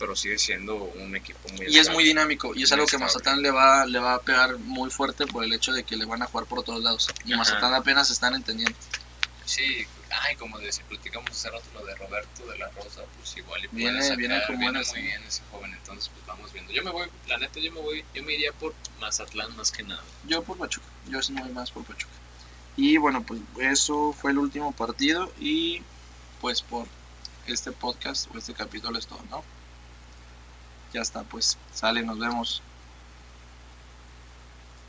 pero 0.02 0.16
sigue 0.16 0.36
siendo 0.36 0.74
un 0.74 1.14
equipo 1.14 1.38
muy 1.50 1.68
Y 1.68 1.78
es 1.78 1.88
muy 1.88 2.02
dinámico 2.02 2.56
y 2.56 2.64
es 2.64 2.72
algo 2.72 2.86
que. 2.86 2.98
Mazatlán 2.98 3.40
le 3.40 3.52
va, 3.52 3.86
le 3.86 4.00
va 4.00 4.14
a 4.14 4.18
pegar 4.20 4.58
muy 4.58 4.90
fuerte 4.90 5.28
por 5.28 5.44
el 5.44 5.52
hecho 5.52 5.72
de 5.72 5.84
que 5.84 5.94
le 5.96 6.06
van 6.06 6.20
a 6.22 6.26
jugar 6.26 6.46
por 6.46 6.64
todos 6.64 6.82
lados. 6.82 7.06
Y 7.24 7.34
Ajá. 7.34 7.38
Mazatlán 7.38 7.72
apenas 7.74 8.10
están 8.10 8.34
entendiendo. 8.34 8.76
Sí, 9.44 9.86
ay, 10.10 10.34
como 10.34 10.58
de, 10.58 10.72
si 10.72 10.82
platicamos 10.82 11.30
hace 11.30 11.50
rato 11.50 11.66
lo 11.72 11.84
de 11.84 11.94
Roberto 11.94 12.44
de 12.46 12.58
la 12.58 12.68
Rosa, 12.70 13.02
pues 13.16 13.36
igual 13.36 13.64
y 13.64 13.68
Viene- 13.68 14.02
sacar, 14.02 14.16
viene 14.16 14.42
con 14.44 14.58
viene 14.58 14.82
muy 14.82 15.02
bien 15.02 15.22
ese 15.22 15.42
joven, 15.52 15.72
entonces 15.72 16.10
pues 16.12 16.26
vamos 16.26 16.52
viendo. 16.52 16.72
Yo 16.72 16.82
me 16.82 16.90
voy, 16.90 17.06
la 17.28 17.38
neta 17.38 17.60
yo 17.60 17.70
me 17.70 17.80
voy, 17.80 18.04
yo 18.12 18.24
me 18.24 18.34
iría 18.34 18.50
por 18.54 18.74
Mazatlán 19.00 19.56
más 19.56 19.70
que 19.70 19.84
nada. 19.84 20.02
Yo 20.26 20.42
por 20.42 20.58
Pachuca, 20.58 20.86
yo 21.08 21.22
sí 21.22 21.32
me 21.32 21.42
voy 21.42 21.52
más 21.52 21.70
por 21.70 21.84
Pachuca. 21.84 22.12
Y 22.76 22.96
bueno, 22.96 23.22
pues 23.22 23.40
eso 23.60 24.12
fue 24.20 24.32
el 24.32 24.38
último 24.38 24.72
partido 24.72 25.32
y 25.38 25.80
pues 26.40 26.60
por 26.60 26.88
este 27.46 27.70
podcast 27.70 28.26
o 28.34 28.38
este 28.38 28.52
capítulo 28.52 28.98
es 28.98 29.06
todo, 29.06 29.22
¿no? 29.30 29.44
Ya 30.92 31.00
está, 31.00 31.24
pues 31.24 31.58
sale, 31.70 32.02
nos 32.04 32.18
vemos. 32.18 32.71